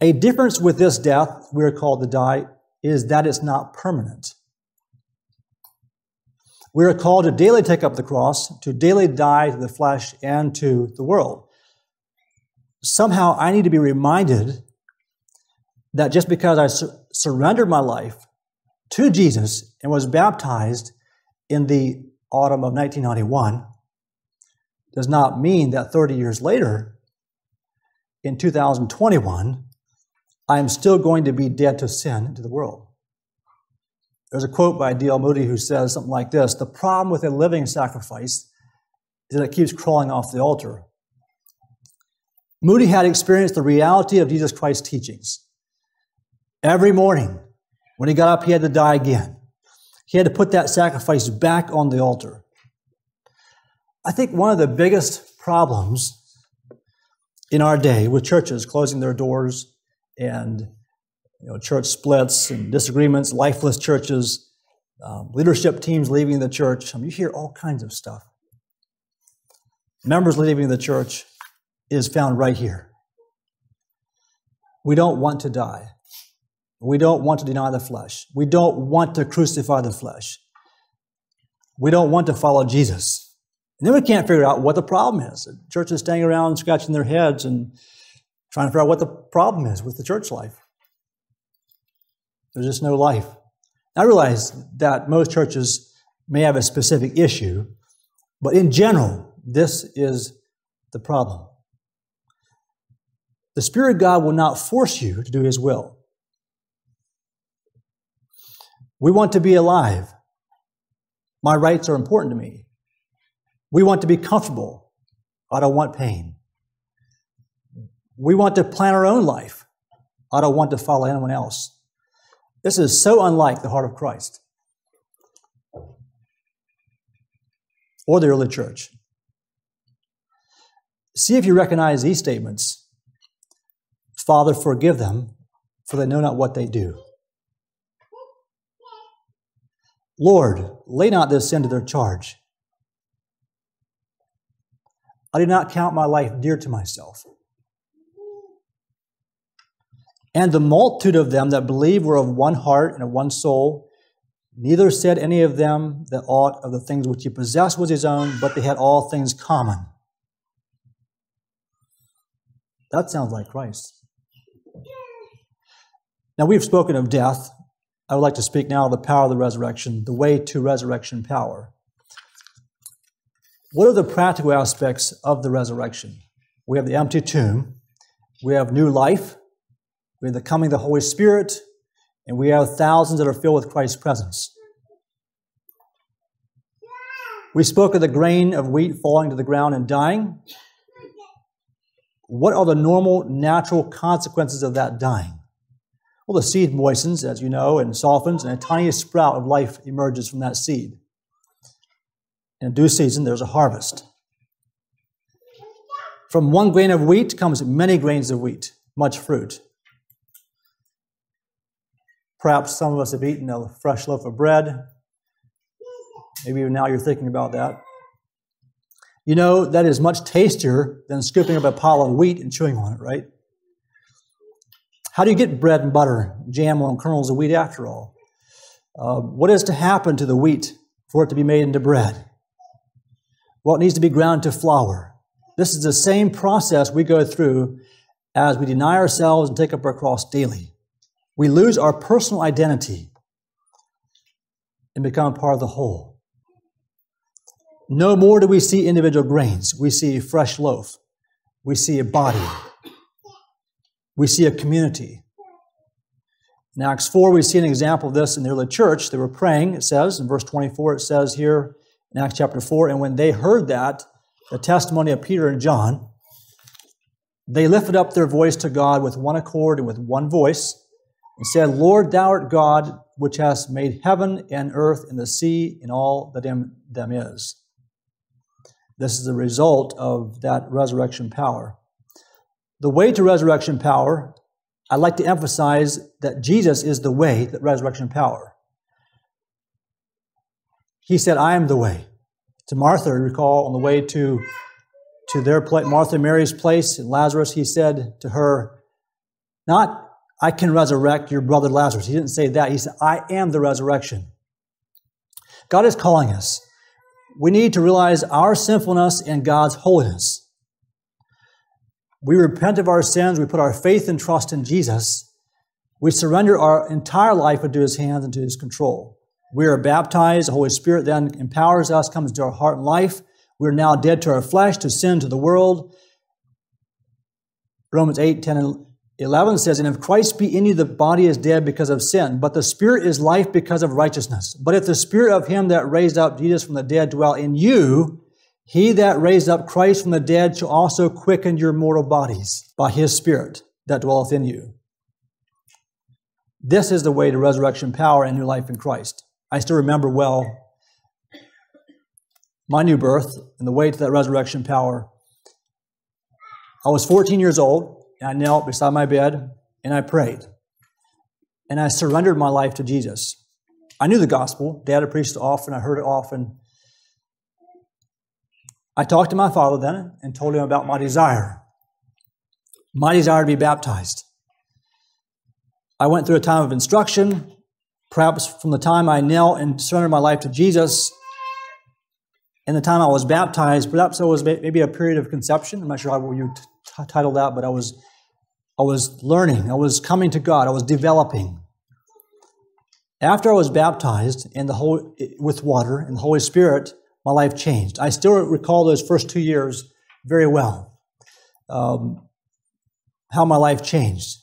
A 0.00 0.12
difference 0.12 0.60
with 0.60 0.78
this 0.78 0.98
death 0.98 1.48
we 1.52 1.64
are 1.64 1.72
called 1.72 2.00
to 2.02 2.06
die 2.06 2.46
is 2.82 3.08
that 3.08 3.26
it's 3.26 3.42
not 3.42 3.72
permanent. 3.74 4.34
We 6.72 6.84
are 6.84 6.94
called 6.94 7.24
to 7.24 7.30
daily 7.30 7.62
take 7.62 7.84
up 7.84 7.94
the 7.94 8.02
cross, 8.02 8.58
to 8.60 8.72
daily 8.72 9.08
die 9.08 9.50
to 9.50 9.56
the 9.56 9.68
flesh 9.68 10.14
and 10.22 10.54
to 10.56 10.88
the 10.96 11.04
world. 11.04 11.46
Somehow 12.82 13.36
I 13.38 13.52
need 13.52 13.64
to 13.64 13.70
be 13.70 13.78
reminded 13.78 14.62
that 15.94 16.08
just 16.08 16.28
because 16.28 16.58
I 16.58 16.66
sur- 16.66 16.98
surrendered 17.12 17.68
my 17.68 17.78
life 17.78 18.26
to 18.90 19.10
Jesus 19.10 19.74
and 19.82 19.90
was 19.90 20.06
baptized 20.06 20.92
in 21.48 21.66
the 21.66 22.02
autumn 22.30 22.64
of 22.64 22.72
1991 22.72 23.64
does 24.92 25.08
not 25.08 25.40
mean 25.40 25.70
that 25.70 25.92
30 25.92 26.14
years 26.14 26.42
later, 26.42 26.96
in 28.22 28.38
2021, 28.38 29.64
I 30.48 30.58
am 30.58 30.68
still 30.68 30.98
going 30.98 31.24
to 31.24 31.32
be 31.32 31.48
dead 31.48 31.78
to 31.78 31.88
sin 31.88 32.26
and 32.26 32.36
to 32.36 32.42
the 32.42 32.48
world. 32.48 32.86
There's 34.30 34.44
a 34.44 34.48
quote 34.48 34.78
by 34.78 34.94
D.L. 34.94 35.18
Moody 35.18 35.46
who 35.46 35.56
says 35.56 35.92
something 35.92 36.10
like 36.10 36.30
this 36.30 36.54
The 36.54 36.66
problem 36.66 37.10
with 37.10 37.24
a 37.24 37.30
living 37.30 37.66
sacrifice 37.66 38.50
is 39.30 39.38
that 39.38 39.44
it 39.44 39.52
keeps 39.52 39.72
crawling 39.72 40.10
off 40.10 40.32
the 40.32 40.40
altar. 40.40 40.84
Moody 42.60 42.86
had 42.86 43.04
experienced 43.04 43.54
the 43.54 43.62
reality 43.62 44.18
of 44.18 44.28
Jesus 44.28 44.50
Christ's 44.50 44.88
teachings. 44.88 45.43
Every 46.64 46.92
morning, 46.92 47.38
when 47.98 48.08
he 48.08 48.14
got 48.14 48.28
up, 48.28 48.44
he 48.44 48.52
had 48.52 48.62
to 48.62 48.70
die 48.70 48.94
again. 48.94 49.36
He 50.06 50.16
had 50.16 50.24
to 50.24 50.32
put 50.32 50.52
that 50.52 50.70
sacrifice 50.70 51.28
back 51.28 51.68
on 51.70 51.90
the 51.90 51.98
altar. 51.98 52.42
I 54.06 54.12
think 54.12 54.32
one 54.32 54.50
of 54.50 54.56
the 54.56 54.66
biggest 54.66 55.36
problems 55.36 56.22
in 57.50 57.60
our 57.60 57.76
day 57.76 58.08
with 58.08 58.24
churches 58.24 58.64
closing 58.64 59.00
their 59.00 59.12
doors 59.12 59.74
and 60.18 60.60
you 61.38 61.48
know, 61.48 61.58
church 61.58 61.84
splits 61.84 62.50
and 62.50 62.72
disagreements, 62.72 63.30
lifeless 63.30 63.78
churches, 63.78 64.50
um, 65.04 65.32
leadership 65.34 65.80
teams 65.80 66.10
leaving 66.10 66.38
the 66.38 66.48
church. 66.48 66.94
I 66.94 66.98
mean, 66.98 67.10
you 67.10 67.14
hear 67.14 67.28
all 67.28 67.52
kinds 67.52 67.82
of 67.82 67.92
stuff. 67.92 68.22
Members 70.02 70.38
leaving 70.38 70.68
the 70.68 70.78
church 70.78 71.26
is 71.90 72.08
found 72.08 72.38
right 72.38 72.56
here. 72.56 72.90
We 74.82 74.94
don't 74.94 75.20
want 75.20 75.40
to 75.40 75.50
die. 75.50 75.93
We 76.84 76.98
don't 76.98 77.22
want 77.22 77.40
to 77.40 77.46
deny 77.46 77.70
the 77.70 77.80
flesh. 77.80 78.26
We 78.34 78.44
don't 78.44 78.88
want 78.88 79.14
to 79.14 79.24
crucify 79.24 79.80
the 79.80 79.90
flesh. 79.90 80.38
We 81.78 81.90
don't 81.90 82.10
want 82.10 82.26
to 82.26 82.34
follow 82.34 82.64
Jesus. 82.64 83.34
And 83.80 83.86
then 83.86 83.94
we 83.94 84.02
can't 84.02 84.28
figure 84.28 84.44
out 84.44 84.60
what 84.60 84.74
the 84.74 84.82
problem 84.82 85.22
is. 85.22 85.44
The 85.44 85.58
church 85.70 85.90
is 85.90 86.06
around 86.06 86.58
scratching 86.58 86.92
their 86.92 87.04
heads 87.04 87.46
and 87.46 87.72
trying 88.52 88.66
to 88.66 88.70
figure 88.70 88.82
out 88.82 88.88
what 88.88 88.98
the 88.98 89.06
problem 89.06 89.66
is 89.66 89.82
with 89.82 89.96
the 89.96 90.04
church 90.04 90.30
life. 90.30 90.56
There's 92.52 92.66
just 92.66 92.82
no 92.82 92.94
life. 92.94 93.26
I 93.96 94.02
realize 94.02 94.52
that 94.76 95.08
most 95.08 95.30
churches 95.30 95.92
may 96.28 96.42
have 96.42 96.56
a 96.56 96.62
specific 96.62 97.18
issue, 97.18 97.66
but 98.42 98.54
in 98.54 98.70
general, 98.70 99.34
this 99.44 99.84
is 99.96 100.38
the 100.92 101.00
problem. 101.00 101.46
The 103.54 103.62
Spirit 103.62 103.96
of 103.96 104.00
God 104.00 104.22
will 104.22 104.32
not 104.32 104.58
force 104.58 105.00
you 105.00 105.22
to 105.22 105.30
do 105.30 105.42
His 105.42 105.58
will. 105.58 105.93
We 109.04 109.10
want 109.10 109.32
to 109.32 109.40
be 109.40 109.52
alive. 109.52 110.14
My 111.42 111.56
rights 111.56 111.90
are 111.90 111.94
important 111.94 112.30
to 112.30 112.36
me. 112.36 112.64
We 113.70 113.82
want 113.82 114.00
to 114.00 114.06
be 114.06 114.16
comfortable. 114.16 114.92
I 115.52 115.60
don't 115.60 115.74
want 115.74 115.94
pain. 115.94 116.36
We 118.16 118.34
want 118.34 118.54
to 118.56 118.64
plan 118.64 118.94
our 118.94 119.04
own 119.04 119.26
life. 119.26 119.66
I 120.32 120.40
don't 120.40 120.56
want 120.56 120.70
to 120.70 120.78
follow 120.78 121.04
anyone 121.04 121.30
else. 121.30 121.78
This 122.62 122.78
is 122.78 123.02
so 123.02 123.22
unlike 123.22 123.60
the 123.60 123.68
heart 123.68 123.84
of 123.84 123.94
Christ 123.94 124.40
or 128.06 128.20
the 128.20 128.28
early 128.28 128.48
church. 128.48 128.88
See 131.14 131.36
if 131.36 131.44
you 131.44 131.52
recognize 131.52 132.02
these 132.02 132.20
statements 132.20 132.88
Father, 134.16 134.54
forgive 134.54 134.96
them, 134.96 135.36
for 135.84 135.98
they 135.98 136.06
know 136.06 136.22
not 136.22 136.36
what 136.36 136.54
they 136.54 136.64
do. 136.64 137.04
Lord, 140.18 140.64
lay 140.86 141.10
not 141.10 141.30
this 141.30 141.50
sin 141.50 141.62
to 141.62 141.68
their 141.68 141.84
charge. 141.84 142.36
I 145.32 145.40
did 145.40 145.48
not 145.48 145.72
count 145.72 145.94
my 145.94 146.04
life 146.04 146.32
dear 146.40 146.56
to 146.56 146.68
myself. 146.68 147.24
And 150.34 150.52
the 150.52 150.60
multitude 150.60 151.16
of 151.16 151.30
them 151.30 151.50
that 151.50 151.66
believed 151.66 152.04
were 152.04 152.16
of 152.16 152.28
one 152.28 152.54
heart 152.54 152.94
and 152.94 153.02
of 153.02 153.10
one 153.10 153.30
soul. 153.30 153.88
Neither 154.56 154.90
said 154.90 155.18
any 155.18 155.42
of 155.42 155.56
them 155.56 156.04
that 156.10 156.24
aught 156.26 156.58
of 156.62 156.72
the 156.72 156.80
things 156.80 157.08
which 157.08 157.22
he 157.24 157.28
possessed 157.28 157.78
was 157.78 157.90
his 157.90 158.04
own, 158.04 158.38
but 158.40 158.54
they 158.54 158.60
had 158.60 158.76
all 158.76 159.08
things 159.08 159.34
common. 159.34 159.86
That 162.90 163.10
sounds 163.10 163.32
like 163.32 163.48
Christ. 163.48 163.92
Now, 166.36 166.46
we've 166.46 166.64
spoken 166.64 166.96
of 166.96 167.10
death, 167.10 167.50
I 168.08 168.14
would 168.14 168.20
like 168.20 168.34
to 168.34 168.42
speak 168.42 168.68
now 168.68 168.84
of 168.84 168.90
the 168.90 168.98
power 168.98 169.24
of 169.24 169.30
the 169.30 169.36
resurrection, 169.36 170.04
the 170.04 170.12
way 170.12 170.38
to 170.38 170.60
resurrection 170.60 171.22
power. 171.22 171.72
What 173.72 173.88
are 173.88 173.92
the 173.92 174.04
practical 174.04 174.52
aspects 174.52 175.12
of 175.24 175.42
the 175.42 175.50
resurrection? 175.50 176.18
We 176.66 176.78
have 176.78 176.86
the 176.86 176.96
empty 176.96 177.20
tomb, 177.20 177.76
we 178.42 178.54
have 178.54 178.72
new 178.72 178.90
life, 178.90 179.36
we 180.20 180.28
have 180.28 180.34
the 180.34 180.42
coming 180.42 180.68
of 180.68 180.72
the 180.72 180.78
Holy 180.78 181.00
Spirit, 181.00 181.60
and 182.26 182.36
we 182.36 182.48
have 182.48 182.76
thousands 182.76 183.18
that 183.18 183.26
are 183.26 183.34
filled 183.34 183.56
with 183.56 183.70
Christ's 183.70 183.96
presence. 183.96 184.54
We 187.54 187.64
spoke 187.64 187.94
of 187.94 188.00
the 188.00 188.08
grain 188.08 188.52
of 188.52 188.68
wheat 188.68 188.96
falling 189.02 189.30
to 189.30 189.36
the 189.36 189.44
ground 189.44 189.74
and 189.74 189.86
dying. 189.86 190.40
What 192.26 192.52
are 192.52 192.64
the 192.64 192.74
normal, 192.74 193.24
natural 193.28 193.84
consequences 193.84 194.62
of 194.62 194.74
that 194.74 194.98
dying? 194.98 195.38
Well, 196.26 196.36
the 196.36 196.42
seed 196.42 196.72
moistens, 196.72 197.22
as 197.22 197.42
you 197.42 197.50
know, 197.50 197.78
and 197.78 197.94
softens, 197.96 198.44
and 198.44 198.52
a 198.52 198.56
tiny 198.56 198.90
sprout 198.92 199.36
of 199.36 199.46
life 199.46 199.78
emerges 199.84 200.28
from 200.28 200.38
that 200.40 200.56
seed. 200.56 200.98
In 202.60 202.72
due 202.72 202.88
season, 202.88 203.24
there's 203.24 203.42
a 203.42 203.46
harvest. 203.46 204.04
From 206.30 206.50
one 206.50 206.72
grain 206.72 206.90
of 206.90 207.02
wheat 207.02 207.36
comes 207.36 207.62
many 207.62 207.98
grains 207.98 208.30
of 208.30 208.40
wheat, 208.40 208.72
much 208.96 209.18
fruit. 209.18 209.60
Perhaps 212.40 212.74
some 212.76 212.92
of 212.94 212.98
us 212.98 213.12
have 213.12 213.22
eaten 213.22 213.48
a 213.50 213.68
fresh 213.80 214.08
loaf 214.08 214.24
of 214.24 214.36
bread. 214.36 214.82
Maybe 216.44 216.60
even 216.60 216.72
now 216.72 216.86
you're 216.86 216.98
thinking 216.98 217.28
about 217.28 217.52
that. 217.52 217.80
You 219.26 219.34
know, 219.34 219.64
that 219.64 219.86
is 219.86 220.00
much 220.00 220.24
tastier 220.24 221.02
than 221.08 221.22
scooping 221.22 221.56
up 221.56 221.64
a 221.64 221.72
pile 221.72 222.02
of 222.02 222.12
wheat 222.12 222.40
and 222.40 222.52
chewing 222.52 222.76
on 222.76 222.94
it, 222.94 223.00
right? 223.00 223.24
How 225.14 225.22
do 225.22 225.30
you 225.30 225.36
get 225.36 225.60
bread 225.60 225.80
and 225.80 225.92
butter, 225.92 226.36
jam 226.50 226.82
on 226.82 226.96
kernels 226.96 227.30
of 227.30 227.36
wheat 227.36 227.52
after 227.52 227.86
all? 227.86 228.16
Uh, 228.98 229.20
what 229.20 229.48
is 229.48 229.62
to 229.62 229.72
happen 229.72 230.16
to 230.16 230.26
the 230.26 230.34
wheat 230.34 230.72
for 231.08 231.22
it 231.22 231.28
to 231.28 231.36
be 231.36 231.44
made 231.44 231.62
into 231.62 231.78
bread? 231.78 232.24
Well, 233.62 233.76
it 233.76 233.78
needs 233.78 233.94
to 233.94 234.00
be 234.00 234.08
ground 234.08 234.42
to 234.42 234.50
flour. 234.50 235.14
This 235.56 235.72
is 235.72 235.84
the 235.84 235.92
same 235.92 236.30
process 236.30 236.90
we 236.90 237.04
go 237.04 237.24
through 237.24 237.78
as 238.34 238.58
we 238.58 238.66
deny 238.66 238.96
ourselves 238.96 239.48
and 239.48 239.56
take 239.56 239.72
up 239.72 239.84
our 239.84 239.96
cross 239.96 240.28
daily. 240.28 240.74
We 241.36 241.46
lose 241.46 241.78
our 241.78 241.92
personal 241.92 242.42
identity 242.42 243.12
and 244.96 245.04
become 245.04 245.34
part 245.34 245.54
of 245.54 245.60
the 245.60 245.68
whole. 245.68 246.18
No 247.88 248.16
more 248.16 248.40
do 248.40 248.48
we 248.48 248.58
see 248.58 248.88
individual 248.88 249.24
grains. 249.24 249.76
We 249.78 249.90
see 249.90 250.16
a 250.16 250.20
fresh 250.20 250.58
loaf. 250.58 250.96
We 251.62 251.76
see 251.76 252.00
a 252.00 252.04
body. 252.04 252.44
We 254.16 254.26
see 254.26 254.46
a 254.46 254.50
community. 254.50 255.22
In 256.76 256.82
Acts 256.82 257.08
4, 257.08 257.30
we 257.30 257.42
see 257.42 257.58
an 257.58 257.64
example 257.64 258.08
of 258.08 258.14
this 258.14 258.36
in 258.36 258.42
the 258.42 258.50
early 258.50 258.66
church. 258.66 259.10
They 259.10 259.18
were 259.18 259.28
praying, 259.28 259.74
it 259.74 259.82
says, 259.82 260.18
in 260.18 260.26
verse 260.26 260.44
24, 260.44 260.94
it 260.94 261.00
says 261.00 261.34
here 261.34 261.76
in 262.12 262.20
Acts 262.20 262.36
chapter 262.36 262.60
4, 262.60 262.88
and 262.88 263.00
when 263.00 263.16
they 263.16 263.30
heard 263.30 263.68
that, 263.68 264.02
the 264.50 264.58
testimony 264.58 265.10
of 265.10 265.22
Peter 265.22 265.48
and 265.48 265.60
John, 265.60 266.08
they 267.46 267.68
lifted 267.68 267.94
up 267.94 268.14
their 268.14 268.26
voice 268.26 268.56
to 268.56 268.70
God 268.70 269.02
with 269.02 269.16
one 269.16 269.36
accord 269.36 269.78
and 269.78 269.86
with 269.86 269.98
one 269.98 270.30
voice 270.30 270.80
and 271.36 271.46
said, 271.46 271.70
Lord, 271.70 272.10
thou 272.10 272.30
art 272.30 272.50
God, 272.50 272.98
which 273.16 273.36
hast 273.36 273.70
made 273.70 274.00
heaven 274.02 274.46
and 274.50 274.72
earth 274.74 275.04
and 275.08 275.18
the 275.18 275.26
sea 275.26 275.78
and 275.82 275.90
all 275.90 276.32
that 276.34 276.46
in 276.46 276.72
them 276.90 277.12
is. 277.12 277.60
This 278.98 279.18
is 279.18 279.24
the 279.24 279.34
result 279.34 279.94
of 279.98 280.40
that 280.42 280.64
resurrection 280.70 281.30
power. 281.30 281.76
The 282.84 282.90
way 282.90 283.12
to 283.12 283.22
resurrection 283.22 283.78
power, 283.78 284.34
I'd 284.90 284.96
like 284.96 285.16
to 285.16 285.24
emphasize 285.24 286.00
that 286.20 286.42
Jesus 286.42 286.82
is 286.82 287.00
the 287.00 287.10
way 287.10 287.46
that 287.46 287.62
resurrection 287.62 288.10
power. 288.10 288.52
He 291.00 291.16
said, 291.16 291.38
I 291.38 291.56
am 291.56 291.66
the 291.66 291.78
way. 291.78 292.04
To 292.68 292.76
Martha, 292.76 293.10
recall, 293.10 293.64
on 293.64 293.72
the 293.72 293.78
way 293.78 294.02
to, 294.02 294.38
to 295.30 295.40
their 295.40 295.62
place, 295.62 295.86
Martha 295.86 296.18
Mary's 296.18 296.52
place, 296.52 296.98
and 296.98 297.08
Lazarus, 297.08 297.54
he 297.54 297.64
said 297.64 298.20
to 298.20 298.28
her, 298.28 298.82
Not, 299.66 300.06
I 300.42 300.50
can 300.50 300.70
resurrect 300.70 301.30
your 301.30 301.40
brother 301.40 301.70
Lazarus. 301.70 302.06
He 302.06 302.12
didn't 302.12 302.28
say 302.28 302.48
that. 302.48 302.70
He 302.70 302.76
said, 302.76 302.92
I 303.00 303.22
am 303.30 303.50
the 303.50 303.60
resurrection. 303.60 304.26
God 305.70 305.86
is 305.86 305.96
calling 305.96 306.28
us. 306.28 306.60
We 307.40 307.50
need 307.50 307.72
to 307.72 307.80
realize 307.80 308.24
our 308.24 308.54
sinfulness 308.54 309.26
and 309.26 309.42
God's 309.42 309.76
holiness. 309.76 310.43
We 312.24 312.36
repent 312.36 312.78
of 312.78 312.88
our 312.88 313.02
sins. 313.02 313.38
We 313.38 313.44
put 313.44 313.60
our 313.60 313.74
faith 313.74 314.08
and 314.08 314.18
trust 314.18 314.52
in 314.52 314.64
Jesus. 314.64 315.30
We 316.00 316.10
surrender 316.10 316.58
our 316.58 316.90
entire 316.90 317.34
life 317.34 317.62
into 317.62 317.80
His 317.80 317.96
hands 317.96 318.24
and 318.24 318.32
to 318.34 318.40
His 318.40 318.56
control. 318.56 319.18
We 319.52 319.66
are 319.66 319.76
baptized. 319.76 320.48
The 320.48 320.52
Holy 320.52 320.70
Spirit 320.70 321.04
then 321.04 321.34
empowers 321.38 321.90
us, 321.90 322.08
comes 322.08 322.30
into 322.30 322.42
our 322.42 322.50
heart 322.50 322.78
and 322.78 322.84
life. 322.84 323.20
We're 323.58 323.72
now 323.72 323.94
dead 323.94 324.22
to 324.22 324.30
our 324.30 324.42
flesh, 324.42 324.78
to 324.78 324.90
sin, 324.90 325.20
to 325.20 325.28
the 325.28 325.36
world. 325.36 325.94
Romans 327.92 328.18
8, 328.18 328.42
10, 328.42 328.56
and 328.56 328.86
11 329.18 329.58
says, 329.58 329.78
And 329.78 329.86
if 329.86 330.00
Christ 330.00 330.38
be 330.38 330.56
in 330.56 330.66
you, 330.66 330.74
the 330.74 330.84
body 330.84 331.26
is 331.26 331.36
dead 331.36 331.64
because 331.64 331.90
of 331.90 332.02
sin, 332.02 332.40
but 332.40 332.54
the 332.54 332.62
spirit 332.62 333.06
is 333.06 333.20
life 333.20 333.52
because 333.52 333.82
of 333.82 333.92
righteousness. 333.92 334.54
But 334.54 334.74
if 334.74 334.86
the 334.86 334.94
spirit 334.94 335.32
of 335.32 335.46
him 335.46 335.68
that 335.68 335.88
raised 335.88 336.18
up 336.18 336.38
Jesus 336.38 336.64
from 336.64 336.74
the 336.74 336.82
dead 336.82 337.10
dwell 337.10 337.34
in 337.34 337.54
you, 337.54 338.23
he 338.64 338.92
that 338.92 339.20
raised 339.20 339.48
up 339.48 339.66
Christ 339.66 340.02
from 340.02 340.10
the 340.10 340.20
dead 340.20 340.56
shall 340.56 340.68
also 340.68 341.08
quicken 341.08 341.56
your 341.56 341.72
mortal 341.72 342.02
bodies 342.02 342.72
by 342.76 342.90
his 342.90 343.14
spirit 343.14 343.62
that 343.86 344.00
dwelleth 344.00 344.32
in 344.32 344.44
you. 344.44 344.74
This 346.60 346.90
is 346.90 347.02
the 347.02 347.12
way 347.12 347.30
to 347.30 347.38
resurrection 347.38 347.92
power 347.92 348.24
and 348.24 348.38
new 348.38 348.46
life 348.46 348.70
in 348.70 348.76
Christ. 348.76 349.22
I 349.50 349.58
still 349.58 349.76
remember 349.76 350.08
well 350.08 350.46
my 352.68 352.82
new 352.82 352.96
birth 352.96 353.36
and 353.58 353.68
the 353.68 353.72
way 353.72 353.90
to 353.90 353.98
that 353.98 354.10
resurrection 354.10 354.64
power. 354.64 355.08
I 356.86 356.88
was 356.88 357.04
14 357.04 357.38
years 357.38 357.58
old. 357.58 358.04
And 358.20 358.30
I 358.30 358.32
knelt 358.32 358.66
beside 358.66 358.90
my 358.90 359.06
bed 359.06 359.50
and 359.82 359.92
I 359.92 360.00
prayed. 360.00 360.40
And 361.68 361.80
I 361.80 361.88
surrendered 361.88 362.38
my 362.38 362.48
life 362.48 362.74
to 362.74 362.84
Jesus. 362.84 363.44
I 364.00 364.06
knew 364.06 364.18
the 364.18 364.26
gospel. 364.26 364.82
Dad 364.86 365.02
had 365.02 365.10
preached 365.10 365.32
it 365.32 365.38
often. 365.38 365.74
I 365.74 365.80
heard 365.80 365.98
it 365.98 366.04
often. 366.04 366.58
I 368.96 369.04
talked 369.04 369.30
to 369.30 369.36
my 369.36 369.50
father 369.50 369.78
then 369.78 370.12
and 370.22 370.34
told 370.34 370.54
him 370.54 370.62
about 370.62 370.86
my 370.86 370.98
desire. 370.98 371.60
My 372.94 373.12
desire 373.12 373.42
to 373.42 373.46
be 373.46 373.56
baptized. 373.56 374.24
I 375.98 376.06
went 376.06 376.26
through 376.26 376.36
a 376.36 376.40
time 376.40 376.64
of 376.64 376.72
instruction, 376.72 377.56
perhaps 378.10 378.46
from 378.46 378.70
the 378.70 378.78
time 378.78 379.08
I 379.08 379.20
knelt 379.20 379.60
and 379.60 379.80
surrendered 379.80 380.10
my 380.10 380.18
life 380.18 380.40
to 380.40 380.48
Jesus 380.48 381.12
and 382.66 382.76
the 382.76 382.80
time 382.80 383.02
I 383.02 383.06
was 383.06 383.24
baptized, 383.24 383.90
perhaps 383.90 384.20
it 384.20 384.24
was 384.24 384.42
maybe 384.42 384.80
a 384.80 384.88
period 384.88 385.18
of 385.18 385.28
conception. 385.28 385.82
I'm 385.82 385.88
not 385.88 386.00
sure 386.00 386.12
how 386.12 386.32
you 386.32 386.52
t- 386.56 387.02
title 387.08 387.32
that, 387.32 387.54
but 387.54 387.64
I 387.64 387.68
was 387.68 387.94
I 388.78 388.82
was 388.82 389.22
learning, 389.22 389.70
I 389.70 389.74
was 389.74 390.00
coming 390.00 390.30
to 390.30 390.40
God, 390.40 390.66
I 390.66 390.72
was 390.72 390.82
developing. 390.82 391.60
After 393.20 393.50
I 393.50 393.54
was 393.54 393.70
baptized 393.70 394.48
in 394.52 394.66
the 394.66 394.74
whole, 394.74 395.14
with 395.38 395.62
water 395.62 395.98
and 395.98 396.16
the 396.16 396.20
Holy 396.20 396.40
Spirit, 396.40 396.92
my 397.24 397.32
life 397.32 397.56
changed. 397.56 397.98
I 397.98 398.10
still 398.10 398.34
recall 398.34 398.84
those 398.84 399.06
first 399.06 399.30
two 399.30 399.40
years 399.40 399.92
very 400.24 400.46
well. 400.46 400.98
Um, 401.68 402.28
how 403.32 403.44
my 403.44 403.56
life 403.56 403.82
changed. 403.82 404.38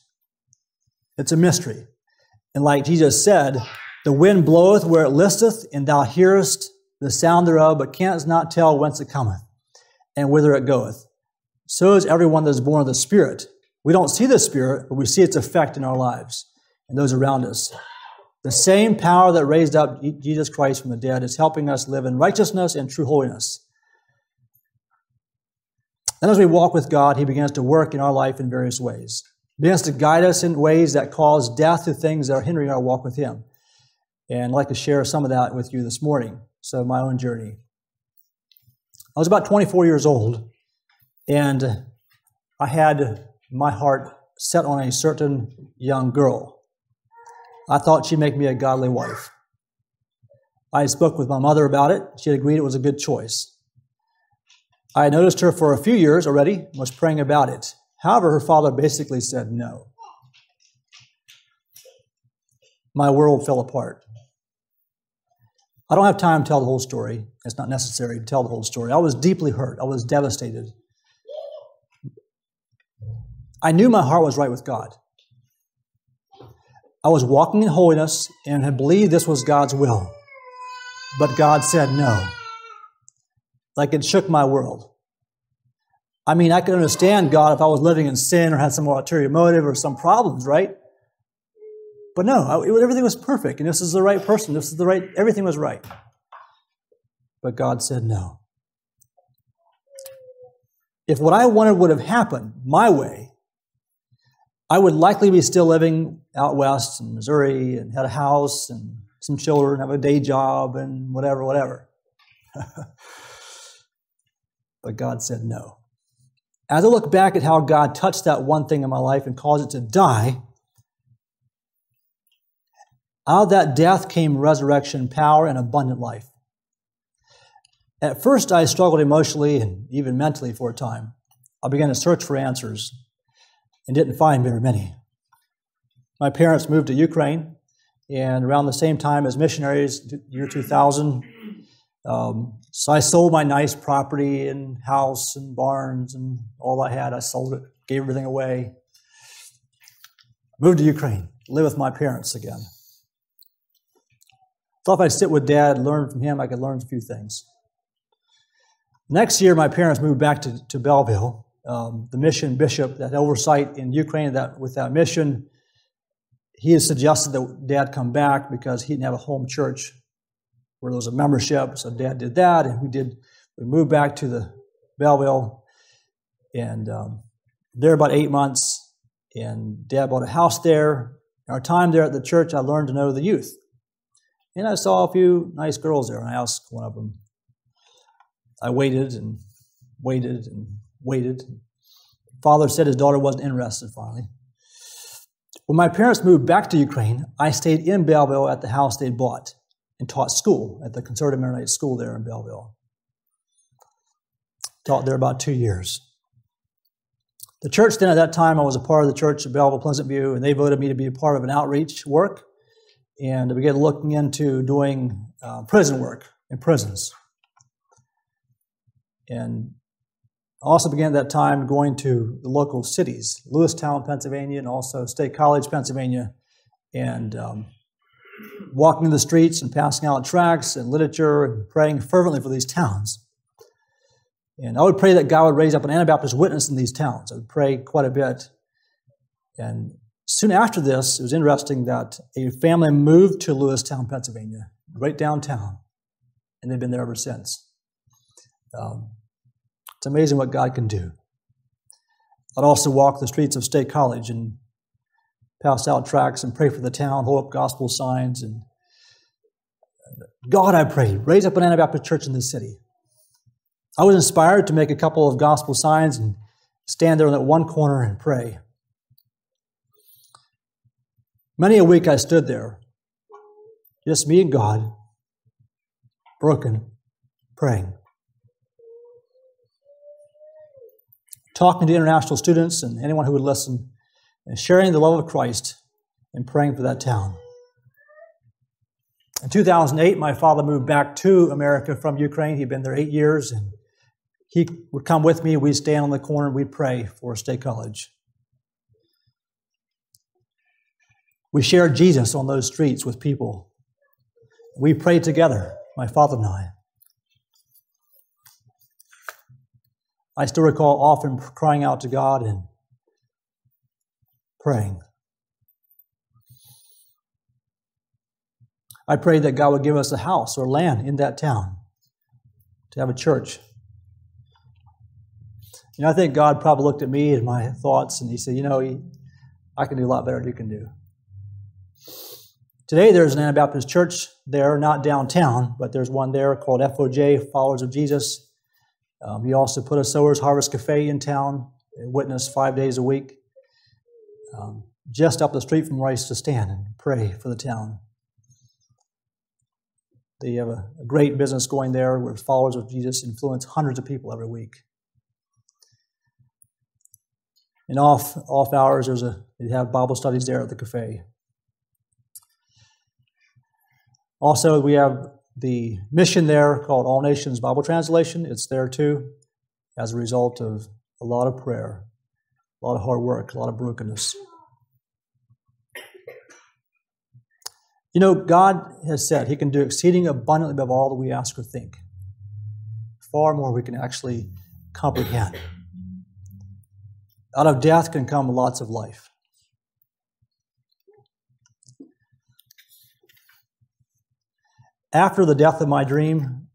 It's 1.17 1.31
a 1.31 1.37
mystery. 1.37 1.87
And 2.53 2.63
like 2.63 2.83
Jesus 2.83 3.23
said, 3.23 3.57
the 4.03 4.11
wind 4.11 4.45
bloweth 4.45 4.83
where 4.83 5.05
it 5.05 5.11
listeth, 5.11 5.65
and 5.71 5.87
thou 5.87 6.01
hearest 6.01 6.71
the 6.99 7.11
sound 7.11 7.47
thereof, 7.47 7.77
but 7.77 7.93
canst 7.93 8.27
not 8.27 8.51
tell 8.51 8.77
whence 8.77 8.99
it 8.99 9.09
cometh 9.09 9.41
and 10.15 10.29
whither 10.29 10.53
it 10.55 10.65
goeth. 10.65 11.05
So 11.67 11.93
is 11.93 12.05
everyone 12.05 12.43
that 12.43 12.49
is 12.49 12.61
born 12.61 12.81
of 12.81 12.87
the 12.87 12.93
Spirit. 12.93 13.45
We 13.83 13.93
don't 13.93 14.09
see 14.09 14.25
the 14.25 14.39
Spirit, 14.39 14.87
but 14.89 14.95
we 14.95 15.05
see 15.05 15.21
its 15.21 15.35
effect 15.35 15.77
in 15.77 15.83
our 15.83 15.95
lives 15.95 16.47
and 16.89 16.97
those 16.97 17.13
around 17.13 17.45
us. 17.45 17.73
The 18.43 18.51
same 18.51 18.95
power 18.95 19.31
that 19.31 19.45
raised 19.45 19.75
up 19.75 20.01
Jesus 20.19 20.49
Christ 20.49 20.81
from 20.81 20.89
the 20.89 20.97
dead 20.97 21.21
is 21.23 21.37
helping 21.37 21.69
us 21.69 21.87
live 21.87 22.05
in 22.05 22.17
righteousness 22.17 22.73
and 22.75 22.89
true 22.89 23.05
holiness. 23.05 23.65
Then, 26.21 26.29
as 26.29 26.39
we 26.39 26.45
walk 26.45 26.73
with 26.73 26.89
God, 26.89 27.17
He 27.17 27.25
begins 27.25 27.51
to 27.51 27.63
work 27.63 27.93
in 27.93 27.99
our 27.99 28.11
life 28.11 28.39
in 28.39 28.49
various 28.49 28.79
ways. 28.79 29.23
He 29.57 29.63
begins 29.63 29.83
to 29.83 29.91
guide 29.91 30.23
us 30.23 30.43
in 30.43 30.59
ways 30.59 30.93
that 30.93 31.11
cause 31.11 31.53
death 31.55 31.85
to 31.85 31.93
things 31.93 32.27
that 32.27 32.33
are 32.33 32.41
hindering 32.41 32.69
our 32.69 32.79
walk 32.79 33.03
with 33.03 33.15
Him. 33.15 33.43
And 34.29 34.45
I'd 34.45 34.51
like 34.51 34.69
to 34.69 34.75
share 34.75 35.03
some 35.03 35.23
of 35.23 35.29
that 35.29 35.53
with 35.53 35.73
you 35.73 35.83
this 35.83 36.01
morning. 36.01 36.39
So, 36.61 36.83
my 36.83 36.99
own 36.99 37.17
journey. 37.17 37.57
I 39.15 39.19
was 39.19 39.27
about 39.27 39.45
24 39.45 39.85
years 39.85 40.05
old, 40.05 40.49
and 41.27 41.85
I 42.59 42.67
had 42.67 43.27
my 43.51 43.71
heart 43.71 44.15
set 44.37 44.63
on 44.65 44.79
a 44.79 44.91
certain 44.91 45.71
young 45.77 46.11
girl. 46.11 46.60
I 47.71 47.77
thought 47.77 48.05
she'd 48.05 48.19
make 48.19 48.35
me 48.35 48.47
a 48.47 48.53
godly 48.53 48.89
wife. 48.89 49.29
I 50.73 50.87
spoke 50.87 51.17
with 51.17 51.29
my 51.29 51.39
mother 51.39 51.63
about 51.63 51.91
it. 51.91 52.03
She 52.21 52.29
agreed 52.31 52.57
it 52.57 52.65
was 52.65 52.75
a 52.75 52.79
good 52.79 52.97
choice. 52.97 53.55
I 54.93 55.05
had 55.05 55.13
noticed 55.13 55.39
her 55.39 55.53
for 55.53 55.71
a 55.71 55.77
few 55.77 55.95
years 55.95 56.27
already, 56.27 56.55
and 56.55 56.77
was 56.77 56.91
praying 56.91 57.21
about 57.21 57.47
it. 57.47 57.73
However, 57.99 58.31
her 58.31 58.41
father 58.41 58.71
basically 58.71 59.21
said 59.21 59.53
no. 59.53 59.87
My 62.93 63.09
world 63.09 63.45
fell 63.45 63.61
apart. 63.61 64.03
I 65.89 65.95
don't 65.95 66.05
have 66.05 66.17
time 66.17 66.43
to 66.43 66.47
tell 66.49 66.59
the 66.59 66.65
whole 66.65 66.79
story. 66.79 67.25
It's 67.45 67.57
not 67.57 67.69
necessary 67.69 68.19
to 68.19 68.25
tell 68.25 68.43
the 68.43 68.49
whole 68.49 68.63
story. 68.63 68.91
I 68.91 68.97
was 68.97 69.15
deeply 69.15 69.51
hurt. 69.51 69.79
I 69.79 69.85
was 69.85 70.03
devastated. 70.03 70.73
I 73.63 73.71
knew 73.71 73.87
my 73.87 74.01
heart 74.01 74.23
was 74.23 74.37
right 74.37 74.51
with 74.51 74.65
God. 74.65 74.93
I 77.03 77.09
was 77.09 77.25
walking 77.25 77.63
in 77.63 77.69
holiness 77.69 78.31
and 78.45 78.63
had 78.63 78.77
believed 78.77 79.11
this 79.11 79.27
was 79.27 79.43
God's 79.43 79.73
will. 79.73 80.13
But 81.19 81.35
God 81.35 81.63
said 81.63 81.91
no. 81.91 82.27
Like 83.75 83.93
it 83.93 84.05
shook 84.05 84.29
my 84.29 84.45
world. 84.45 84.89
I 86.27 86.35
mean, 86.35 86.51
I 86.51 86.61
could 86.61 86.75
understand 86.75 87.31
God 87.31 87.53
if 87.53 87.61
I 87.61 87.65
was 87.65 87.81
living 87.81 88.05
in 88.05 88.15
sin 88.15 88.53
or 88.53 88.57
had 88.57 88.73
some 88.73 88.87
ulterior 88.87 89.29
motive 89.29 89.65
or 89.65 89.73
some 89.73 89.95
problems, 89.95 90.45
right? 90.45 90.75
But 92.15 92.25
no, 92.25 92.43
I, 92.43 92.61
it, 92.67 92.81
everything 92.81 93.03
was 93.03 93.15
perfect, 93.15 93.59
and 93.59 93.67
this 93.67 93.81
is 93.81 93.91
the 93.91 94.01
right 94.01 94.23
person. 94.23 94.53
This 94.53 94.71
is 94.71 94.77
the 94.77 94.85
right, 94.85 95.03
everything 95.17 95.43
was 95.43 95.57
right. 95.57 95.83
But 97.41 97.55
God 97.55 97.81
said 97.81 98.03
no. 98.03 98.39
If 101.07 101.19
what 101.19 101.33
I 101.33 101.47
wanted 101.47 101.73
would 101.73 101.89
have 101.89 102.01
happened 102.01 102.53
my 102.63 102.89
way, 102.89 103.30
I 104.71 104.79
would 104.79 104.93
likely 104.93 105.29
be 105.29 105.41
still 105.41 105.65
living 105.65 106.21
out 106.33 106.55
west 106.55 107.01
in 107.01 107.13
Missouri 107.13 107.75
and 107.75 107.93
had 107.93 108.05
a 108.05 108.07
house 108.07 108.69
and 108.69 108.99
some 109.19 109.35
children, 109.35 109.81
have 109.81 109.89
a 109.89 109.97
day 109.97 110.21
job 110.21 110.77
and 110.77 111.13
whatever, 111.13 111.43
whatever. 111.43 111.89
but 114.81 114.95
God 114.95 115.21
said 115.21 115.43
no. 115.43 115.79
As 116.69 116.85
I 116.85 116.87
look 116.87 117.11
back 117.11 117.35
at 117.35 117.43
how 117.43 117.59
God 117.59 117.95
touched 117.95 118.23
that 118.23 118.43
one 118.43 118.65
thing 118.65 118.83
in 118.83 118.89
my 118.89 118.97
life 118.97 119.27
and 119.27 119.35
caused 119.35 119.65
it 119.65 119.71
to 119.77 119.81
die, 119.81 120.41
out 123.27 123.43
of 123.43 123.49
that 123.49 123.75
death 123.75 124.07
came 124.07 124.37
resurrection, 124.37 125.09
power, 125.09 125.47
and 125.47 125.57
abundant 125.57 125.99
life. 125.99 126.27
At 128.01 128.23
first, 128.23 128.53
I 128.53 128.63
struggled 128.63 129.01
emotionally 129.01 129.57
and 129.59 129.85
even 129.91 130.17
mentally 130.17 130.53
for 130.53 130.69
a 130.69 130.73
time. 130.73 131.11
I 131.61 131.67
began 131.67 131.89
to 131.89 131.95
search 131.95 132.23
for 132.23 132.37
answers 132.37 132.93
and 133.87 133.95
didn't 133.95 134.15
find 134.15 134.43
very 134.43 134.61
many. 134.61 134.95
My 136.19 136.29
parents 136.29 136.69
moved 136.69 136.87
to 136.87 136.93
Ukraine, 136.93 137.55
and 138.09 138.45
around 138.45 138.65
the 138.65 138.73
same 138.73 138.97
time 138.97 139.25
as 139.25 139.37
missionaries, 139.37 140.13
year 140.29 140.47
2000, 140.47 141.23
um, 142.05 142.59
so 142.71 142.91
I 142.91 142.99
sold 142.99 143.31
my 143.31 143.43
nice 143.43 143.75
property 143.75 144.47
and 144.47 144.77
house 144.85 145.35
and 145.35 145.55
barns 145.55 146.15
and 146.15 146.39
all 146.59 146.81
I 146.81 146.91
had. 146.91 147.13
I 147.13 147.19
sold 147.19 147.53
it, 147.53 147.61
gave 147.87 148.01
everything 148.01 148.25
away. 148.25 148.71
Moved 150.59 150.79
to 150.79 150.83
Ukraine, 150.83 151.29
live 151.49 151.65
with 151.65 151.77
my 151.77 151.91
parents 151.91 152.33
again. 152.35 152.59
Thought 154.85 154.95
if 154.95 154.99
I'd 155.01 155.11
sit 155.11 155.29
with 155.29 155.45
dad, 155.45 155.77
learn 155.77 156.09
from 156.09 156.21
him, 156.21 156.39
I 156.39 156.47
could 156.47 156.59
learn 156.59 156.79
a 156.83 156.87
few 156.87 157.01
things. 157.01 157.45
Next 159.09 159.41
year, 159.41 159.53
my 159.53 159.67
parents 159.67 159.99
moved 159.99 160.19
back 160.19 160.41
to, 160.43 160.65
to 160.69 160.79
Belleville. 160.79 161.45
Um, 161.65 162.09
the 162.11 162.17
mission 162.17 162.55
bishop 162.55 162.97
that 162.97 163.13
oversight 163.13 163.77
in 163.77 163.93
Ukraine 163.93 164.33
that, 164.33 164.59
with 164.59 164.75
that 164.75 164.91
mission, 164.91 165.47
he 166.61 166.71
had 166.71 166.81
suggested 166.81 167.33
that 167.33 167.67
dad 167.67 167.91
come 167.91 168.11
back 168.11 168.49
because 168.49 168.83
he 168.83 168.93
didn't 168.93 169.03
have 169.03 169.13
a 169.13 169.17
home 169.17 169.47
church 169.47 169.93
where 170.79 170.91
there 170.91 170.95
was 170.95 171.07
a 171.07 171.11
membership. 171.11 171.77
So 171.77 171.89
dad 171.91 172.17
did 172.17 172.35
that, 172.35 172.65
and 172.65 172.81
we 172.81 172.87
did. 172.87 173.17
We 173.57 173.65
moved 173.65 173.89
back 173.89 174.15
to 174.17 174.27
the 174.27 174.53
Belleville, 174.97 175.63
and 176.53 176.89
um, 176.89 177.23
there 177.73 177.93
about 177.93 178.11
eight 178.11 178.31
months. 178.31 178.93
And 179.33 179.87
dad 179.87 180.09
bought 180.09 180.23
a 180.23 180.27
house 180.27 180.59
there. 180.59 181.13
In 181.47 181.53
our 181.53 181.61
time 181.61 181.91
there 181.91 182.03
at 182.03 182.11
the 182.11 182.21
church, 182.21 182.53
I 182.53 182.59
learned 182.59 182.89
to 182.89 182.93
know 182.93 183.11
the 183.11 183.23
youth, 183.23 183.55
and 184.55 184.67
I 184.67 184.75
saw 184.75 185.05
a 185.07 185.11
few 185.11 185.51
nice 185.55 185.77
girls 185.77 186.09
there. 186.09 186.19
And 186.19 186.27
I 186.27 186.33
asked 186.33 186.67
one 186.69 186.83
of 186.83 186.95
them. 186.95 187.19
I 188.61 188.69
waited 188.69 189.13
and 189.13 189.39
waited 190.01 190.45
and 190.47 190.67
waited. 191.03 191.43
Father 192.41 192.67
said 192.67 192.87
his 192.87 192.95
daughter 192.95 193.19
wasn't 193.19 193.43
interested. 193.43 193.89
Finally. 193.91 194.23
When 195.65 195.77
my 195.77 195.87
parents 195.87 196.23
moved 196.23 196.45
back 196.45 196.69
to 196.71 196.77
Ukraine, 196.77 197.25
I 197.39 197.51
stayed 197.51 197.87
in 197.87 198.05
Belleville 198.05 198.49
at 198.49 198.61
the 198.61 198.69
house 198.69 198.97
they'd 198.97 199.17
bought 199.17 199.53
and 199.99 200.09
taught 200.09 200.31
school 200.31 200.81
at 200.83 200.93
the 200.93 201.01
Conservative 201.01 201.39
Mennonite 201.39 201.69
School 201.69 201.95
there 201.95 202.15
in 202.15 202.23
Belleville. 202.23 202.75
Taught 204.85 205.05
there 205.05 205.15
about 205.15 205.39
two 205.39 205.51
years. 205.51 206.01
The 207.61 207.69
church 207.69 207.97
then 207.99 208.09
at 208.09 208.15
that 208.15 208.33
time, 208.33 208.59
I 208.59 208.63
was 208.63 208.75
a 208.75 208.79
part 208.79 209.03
of 209.03 209.09
the 209.09 209.15
church 209.15 209.45
at 209.45 209.53
Belleville 209.53 209.79
Pleasant 209.79 210.09
View, 210.09 210.33
and 210.33 210.43
they 210.43 210.53
voted 210.53 210.79
me 210.79 210.87
to 210.87 210.95
be 210.95 211.05
a 211.05 211.11
part 211.11 211.37
of 211.37 211.43
an 211.43 211.51
outreach 211.51 212.05
work. 212.05 212.43
And 213.23 213.53
began 213.55 213.77
looking 213.77 214.13
into 214.13 214.63
doing 214.63 215.27
uh, 215.43 215.61
prison 215.63 215.99
work 215.99 216.29
in 216.49 216.57
prisons. 216.57 217.13
And 219.29 219.75
also 220.61 220.89
began 220.89 221.15
at 221.15 221.23
that 221.23 221.29
time 221.29 221.65
going 221.65 221.95
to 221.97 222.39
the 222.43 222.49
local 222.49 222.83
cities, 222.83 223.41
Lewistown, 223.51 224.05
Pennsylvania, 224.05 224.59
and 224.59 224.67
also 224.67 225.05
State 225.05 225.33
College, 225.33 225.69
Pennsylvania, 225.69 226.33
and 226.93 227.35
um, 227.35 227.65
walking 228.73 229.05
in 229.05 229.11
the 229.11 229.19
streets 229.19 229.61
and 229.61 229.71
passing 229.71 230.07
out 230.07 230.25
tracts 230.25 230.75
and 230.75 230.89
literature 230.89 231.43
and 231.45 231.69
praying 231.69 232.01
fervently 232.01 232.39
for 232.39 232.49
these 232.49 232.65
towns. 232.65 233.25
And 234.57 234.77
I 234.77 234.83
would 234.83 234.97
pray 234.97 235.13
that 235.13 235.27
God 235.27 235.45
would 235.45 235.55
raise 235.55 235.73
up 235.73 235.83
an 235.83 235.89
Anabaptist 235.89 236.37
witness 236.37 236.69
in 236.69 236.75
these 236.75 236.91
towns. 236.91 237.31
I 237.31 237.35
would 237.35 237.49
pray 237.49 237.77
quite 237.77 238.05
a 238.05 238.11
bit. 238.11 238.49
And 239.57 239.95
soon 240.27 240.51
after 240.51 240.79
this, 240.79 241.19
it 241.19 241.23
was 241.23 241.33
interesting 241.33 241.85
that 241.85 242.19
a 242.37 242.51
family 242.51 242.91
moved 242.91 243.41
to 243.41 243.55
Lewistown, 243.55 244.07
Pennsylvania, 244.07 244.69
right 244.93 245.17
downtown, 245.17 245.79
and 246.61 246.71
they've 246.71 246.79
been 246.79 246.91
there 246.91 247.01
ever 247.01 247.15
since. 247.15 247.67
Um, 248.77 249.09
it's 250.01 250.07
amazing 250.07 250.39
what 250.39 250.51
God 250.51 250.73
can 250.73 250.87
do. 250.87 251.11
I'd 252.57 252.63
also 252.63 252.89
walk 252.89 253.19
the 253.19 253.27
streets 253.27 253.55
of 253.55 253.63
State 253.63 253.87
College 253.87 254.31
and 254.31 254.53
pass 255.61 255.87
out 255.87 256.07
tracts 256.07 256.43
and 256.43 256.55
pray 256.55 256.69
for 256.69 256.81
the 256.81 256.89
town, 256.89 257.25
hold 257.25 257.45
up 257.45 257.51
gospel 257.51 257.87
signs. 257.87 258.41
And 258.41 258.63
God, 260.49 260.73
I 260.73 260.85
pray, 260.85 261.17
raise 261.17 261.45
up 261.45 261.55
an 261.55 261.61
Anabaptist 261.61 262.03
church 262.03 262.25
in 262.25 262.33
this 262.33 262.49
city. 262.51 262.79
I 263.95 264.03
was 264.03 264.15
inspired 264.15 264.65
to 264.67 264.73
make 264.73 264.89
a 264.89 264.95
couple 264.95 265.29
of 265.29 265.37
gospel 265.37 265.75
signs 265.75 266.17
and 266.17 266.35
stand 266.87 267.19
there 267.19 267.27
in 267.27 267.33
that 267.33 267.41
one 267.41 267.65
corner 267.65 268.01
and 268.01 268.17
pray. 268.17 268.57
Many 271.59 271.77
a 271.77 271.83
week 271.83 272.07
I 272.07 272.15
stood 272.15 272.47
there, 272.47 272.79
just 274.07 274.27
me 274.27 274.41
and 274.41 274.51
God, 274.51 274.93
broken, 276.39 276.89
praying. 277.55 277.93
Talking 281.61 281.87
to 281.89 281.93
international 281.93 282.37
students 282.37 282.81
and 282.81 282.99
anyone 282.99 283.27
who 283.27 283.33
would 283.33 283.43
listen 283.43 283.91
and 284.47 284.57
sharing 284.57 284.93
the 284.93 284.99
love 284.99 285.19
of 285.19 285.27
Christ 285.27 285.75
and 286.33 286.47
praying 286.47 286.75
for 286.75 286.81
that 286.81 286.99
town. 286.99 287.35
In 289.43 289.49
2008, 289.51 290.17
my 290.17 290.33
father 290.33 290.63
moved 290.63 290.87
back 290.87 291.15
to 291.17 291.51
America 291.51 291.95
from 291.95 292.17
Ukraine. 292.17 292.57
He'd 292.57 292.67
been 292.67 292.81
there 292.81 292.95
eight 292.95 293.11
years, 293.11 293.51
and 293.51 293.73
he 294.47 294.67
would 294.91 295.05
come 295.05 295.21
with 295.21 295.43
me. 295.43 295.55
We'd 295.55 295.75
stand 295.75 296.03
on 296.03 296.09
the 296.09 296.17
corner 296.17 296.47
and 296.47 296.55
we'd 296.55 296.71
pray 296.71 297.07
for 297.19 297.35
State 297.35 297.61
College. 297.61 298.11
We 301.53 301.61
shared 301.61 301.95
Jesus 301.95 302.33
on 302.33 302.47
those 302.47 302.65
streets 302.65 303.05
with 303.05 303.19
people. 303.19 303.69
We 304.79 304.95
prayed 304.95 305.21
together, 305.21 305.77
my 305.95 306.07
father 306.07 306.37
and 306.37 306.45
I. 306.47 306.69
I 310.41 310.45
still 310.45 310.63
recall 310.63 310.99
often 310.99 311.37
crying 311.37 311.83
out 311.83 312.01
to 312.01 312.07
God 312.07 312.41
and 312.41 312.63
praying. 314.59 314.99
I 319.07 319.17
prayed 319.17 319.43
that 319.43 319.51
God 319.51 319.69
would 319.73 319.83
give 319.83 319.95
us 319.95 320.11
a 320.11 320.17
house 320.17 320.57
or 320.57 320.67
land 320.67 321.07
in 321.07 321.17
that 321.17 321.37
town 321.37 321.77
to 322.89 322.99
have 322.99 323.07
a 323.07 323.13
church. 323.13 323.59
You 325.99 326.05
know, 326.05 326.09
I 326.09 326.13
think 326.13 326.33
God 326.33 326.59
probably 326.59 326.85
looked 326.85 327.03
at 327.03 327.09
me 327.09 327.35
and 327.35 327.45
my 327.45 327.67
thoughts 327.67 328.19
and 328.19 328.31
He 328.31 328.37
said, 328.37 328.55
You 328.55 328.63
know, 328.63 328.99
I 329.77 329.85
can 329.85 329.99
do 329.99 330.05
a 330.05 330.07
lot 330.07 330.25
better 330.25 330.39
than 330.39 330.47
you 330.47 330.55
can 330.55 330.69
do. 330.69 330.87
Today, 332.87 333.11
there's 333.11 333.35
an 333.35 333.41
Anabaptist 333.43 333.87
church 333.87 334.25
there, 334.47 334.79
not 334.79 335.03
downtown, 335.03 335.75
but 335.77 335.91
there's 335.91 336.09
one 336.09 336.31
there 336.31 336.55
called 336.55 336.81
FOJ, 336.81 337.51
Followers 337.51 337.83
of 337.83 337.91
Jesus. 337.91 338.50
Um, 339.23 339.45
he 339.45 339.53
also 339.53 339.81
put 339.81 339.99
a 339.99 340.03
Sowers 340.03 340.39
Harvest 340.39 340.71
Cafe 340.71 341.07
in 341.07 341.19
town, 341.19 341.69
witness 341.97 342.47
five 342.47 342.75
days 342.75 342.97
a 342.97 343.03
week 343.03 343.37
um, 344.57 344.83
just 345.09 345.41
up 345.41 345.53
the 345.53 345.61
street 345.61 345.87
from 345.87 345.97
where 345.97 346.09
I 346.09 346.11
used 346.11 346.27
to 346.27 346.35
stand 346.35 346.71
and 346.71 346.85
pray 346.97 347.33
for 347.33 347.49
the 347.49 347.55
town. 347.55 347.99
They 350.41 350.53
have 350.53 350.69
a, 350.69 350.89
a 350.99 351.05
great 351.05 351.37
business 351.37 351.67
going 351.67 351.91
there 351.91 352.17
where 352.19 352.35
followers 352.35 352.75
of 352.75 352.89
Jesus 352.89 353.23
influence 353.23 353.65
hundreds 353.65 353.99
of 353.99 354.05
people 354.05 354.33
every 354.33 354.47
week. 354.47 354.73
In 357.87 357.97
off 357.97 358.37
off 358.47 358.73
hours, 358.73 359.07
there's 359.07 359.21
a 359.21 359.43
they 359.59 359.69
have 359.69 359.91
Bible 359.91 360.15
studies 360.15 360.45
there 360.45 360.61
at 360.61 360.69
the 360.69 360.75
cafe. 360.75 361.23
Also, 364.39 364.79
we 364.79 364.93
have 364.93 365.29
the 365.61 365.99
mission 366.11 366.47
there 366.47 366.79
called 366.79 367.05
All 367.05 367.21
Nations 367.21 367.59
Bible 367.59 367.83
Translation. 367.83 368.45
It's 368.45 368.67
there 368.67 368.87
too, 368.87 369.31
as 369.97 370.13
a 370.13 370.17
result 370.17 370.59
of 370.59 370.89
a 371.21 371.25
lot 371.25 371.47
of 371.47 371.63
prayer 371.63 372.03
a 372.81 372.87
lot 372.87 372.95
of 372.95 373.03
hard 373.03 373.21
work, 373.21 373.53
a 373.53 373.59
lot 373.59 373.69
of 373.69 373.77
brokenness. 373.77 374.35
You 378.13 378.19
know, 378.19 378.35
God 378.35 378.93
has 379.07 379.27
said 379.27 379.47
He 379.47 379.55
can 379.55 379.69
do 379.69 379.81
exceeding 379.81 380.27
abundantly 380.27 380.73
above 380.73 380.91
all 380.91 381.09
that 381.09 381.15
we 381.15 381.31
ask 381.31 381.57
or 381.57 381.63
think. 381.63 381.97
Far 383.31 383.53
more 383.53 383.71
we 383.71 383.83
can 383.83 383.95
actually 383.95 384.49
comprehend. 384.93 385.57
Out 387.55 387.67
of 387.67 387.79
death 387.79 388.11
can 388.11 388.25
come 388.25 388.49
lots 388.49 388.81
of 388.81 388.89
life. 388.89 389.30
After 395.13 395.45
the 395.45 395.55
death 395.55 395.81
of 395.81 395.89
my 395.89 396.05
dream, 396.05 396.67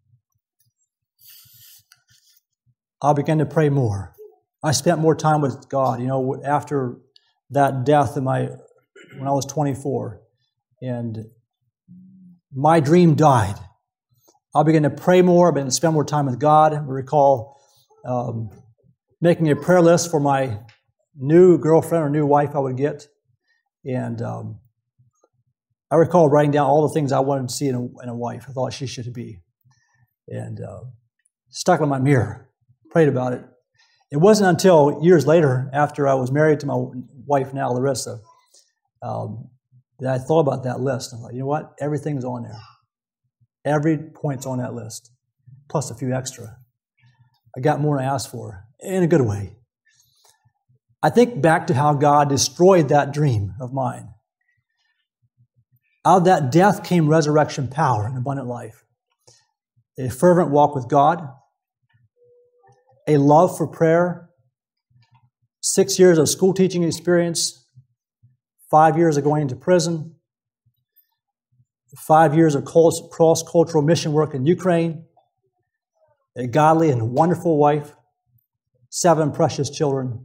I 3.02 3.12
began 3.14 3.38
to 3.38 3.46
pray 3.46 3.70
more. 3.70 4.14
I 4.62 4.72
spent 4.72 5.00
more 5.00 5.14
time 5.14 5.40
with 5.40 5.68
God. 5.68 6.00
You 6.00 6.06
know, 6.06 6.42
after 6.44 6.98
that 7.50 7.84
death 7.84 8.16
in 8.16 8.24
my 8.24 8.50
when 9.16 9.28
I 9.28 9.32
was 9.32 9.46
24, 9.46 10.20
and 10.82 11.26
my 12.54 12.80
dream 12.80 13.14
died. 13.14 13.54
I 14.54 14.62
began 14.62 14.82
to 14.82 14.90
pray 14.90 15.22
more. 15.22 15.52
To 15.52 15.70
spend 15.70 15.94
more 15.94 16.04
time 16.04 16.26
with 16.26 16.38
God. 16.38 16.74
I 16.74 16.78
recall 16.78 17.60
um, 18.04 18.50
making 19.20 19.50
a 19.50 19.56
prayer 19.56 19.80
list 19.80 20.10
for 20.10 20.20
my 20.20 20.58
new 21.14 21.56
girlfriend 21.58 22.04
or 22.04 22.10
new 22.10 22.26
wife 22.26 22.50
I 22.54 22.58
would 22.58 22.76
get, 22.76 23.06
and 23.84 24.20
um, 24.20 24.60
I 25.90 25.96
recall 25.96 26.28
writing 26.28 26.50
down 26.50 26.66
all 26.66 26.86
the 26.86 26.92
things 26.92 27.12
I 27.12 27.20
wanted 27.20 27.48
to 27.48 27.54
see 27.54 27.68
in 27.68 27.74
a, 27.74 28.02
in 28.02 28.08
a 28.08 28.16
wife. 28.16 28.46
I 28.48 28.52
thought 28.52 28.72
she 28.72 28.86
should 28.86 29.12
be, 29.12 29.40
and 30.28 30.60
uh, 30.60 30.80
stuck 31.48 31.80
on 31.80 31.88
my 31.88 31.98
mirror, 31.98 32.50
prayed 32.90 33.08
about 33.08 33.32
it. 33.32 33.44
It 34.10 34.18
wasn't 34.18 34.50
until 34.50 35.00
years 35.02 35.26
later, 35.26 35.70
after 35.72 36.06
I 36.06 36.14
was 36.14 36.30
married 36.30 36.60
to 36.60 36.66
my 36.66 36.84
wife 37.26 37.52
now, 37.52 37.70
Larissa, 37.72 38.20
um, 39.02 39.48
that 40.00 40.12
I 40.12 40.18
thought 40.18 40.40
about 40.40 40.64
that 40.64 40.80
list. 40.80 41.14
I 41.14 41.18
thought, 41.18 41.34
you 41.34 41.40
know 41.40 41.46
what? 41.46 41.74
Everything's 41.80 42.24
on 42.24 42.44
there. 42.44 42.60
Every 43.64 43.98
point's 43.98 44.46
on 44.46 44.58
that 44.58 44.74
list, 44.74 45.10
plus 45.68 45.90
a 45.90 45.94
few 45.94 46.14
extra. 46.14 46.58
I 47.56 47.60
got 47.60 47.80
more 47.80 47.96
than 47.96 48.06
I 48.06 48.12
asked 48.12 48.30
for 48.30 48.66
in 48.80 49.02
a 49.02 49.06
good 49.06 49.22
way. 49.22 49.56
I 51.02 51.10
think 51.10 51.40
back 51.40 51.68
to 51.68 51.74
how 51.74 51.94
God 51.94 52.28
destroyed 52.28 52.88
that 52.88 53.12
dream 53.12 53.54
of 53.60 53.72
mine. 53.72 54.08
Out 56.06 56.18
of 56.18 56.24
that 56.26 56.52
death 56.52 56.84
came 56.84 57.08
resurrection 57.08 57.66
power 57.66 58.06
and 58.06 58.16
abundant 58.16 58.46
life. 58.46 58.84
A 59.98 60.08
fervent 60.08 60.50
walk 60.50 60.76
with 60.76 60.88
God, 60.88 61.28
a 63.08 63.16
love 63.16 63.56
for 63.56 63.66
prayer, 63.66 64.30
six 65.60 65.98
years 65.98 66.16
of 66.16 66.28
school 66.28 66.54
teaching 66.54 66.84
experience, 66.84 67.66
five 68.70 68.96
years 68.96 69.16
of 69.16 69.24
going 69.24 69.42
into 69.42 69.56
prison, 69.56 70.14
five 71.96 72.36
years 72.36 72.54
of 72.54 72.64
cross 72.64 73.42
cultural 73.42 73.82
mission 73.82 74.12
work 74.12 74.32
in 74.32 74.46
Ukraine, 74.46 75.06
a 76.36 76.46
godly 76.46 76.90
and 76.90 77.10
wonderful 77.10 77.58
wife, 77.58 77.96
seven 78.90 79.32
precious 79.32 79.70
children, 79.70 80.24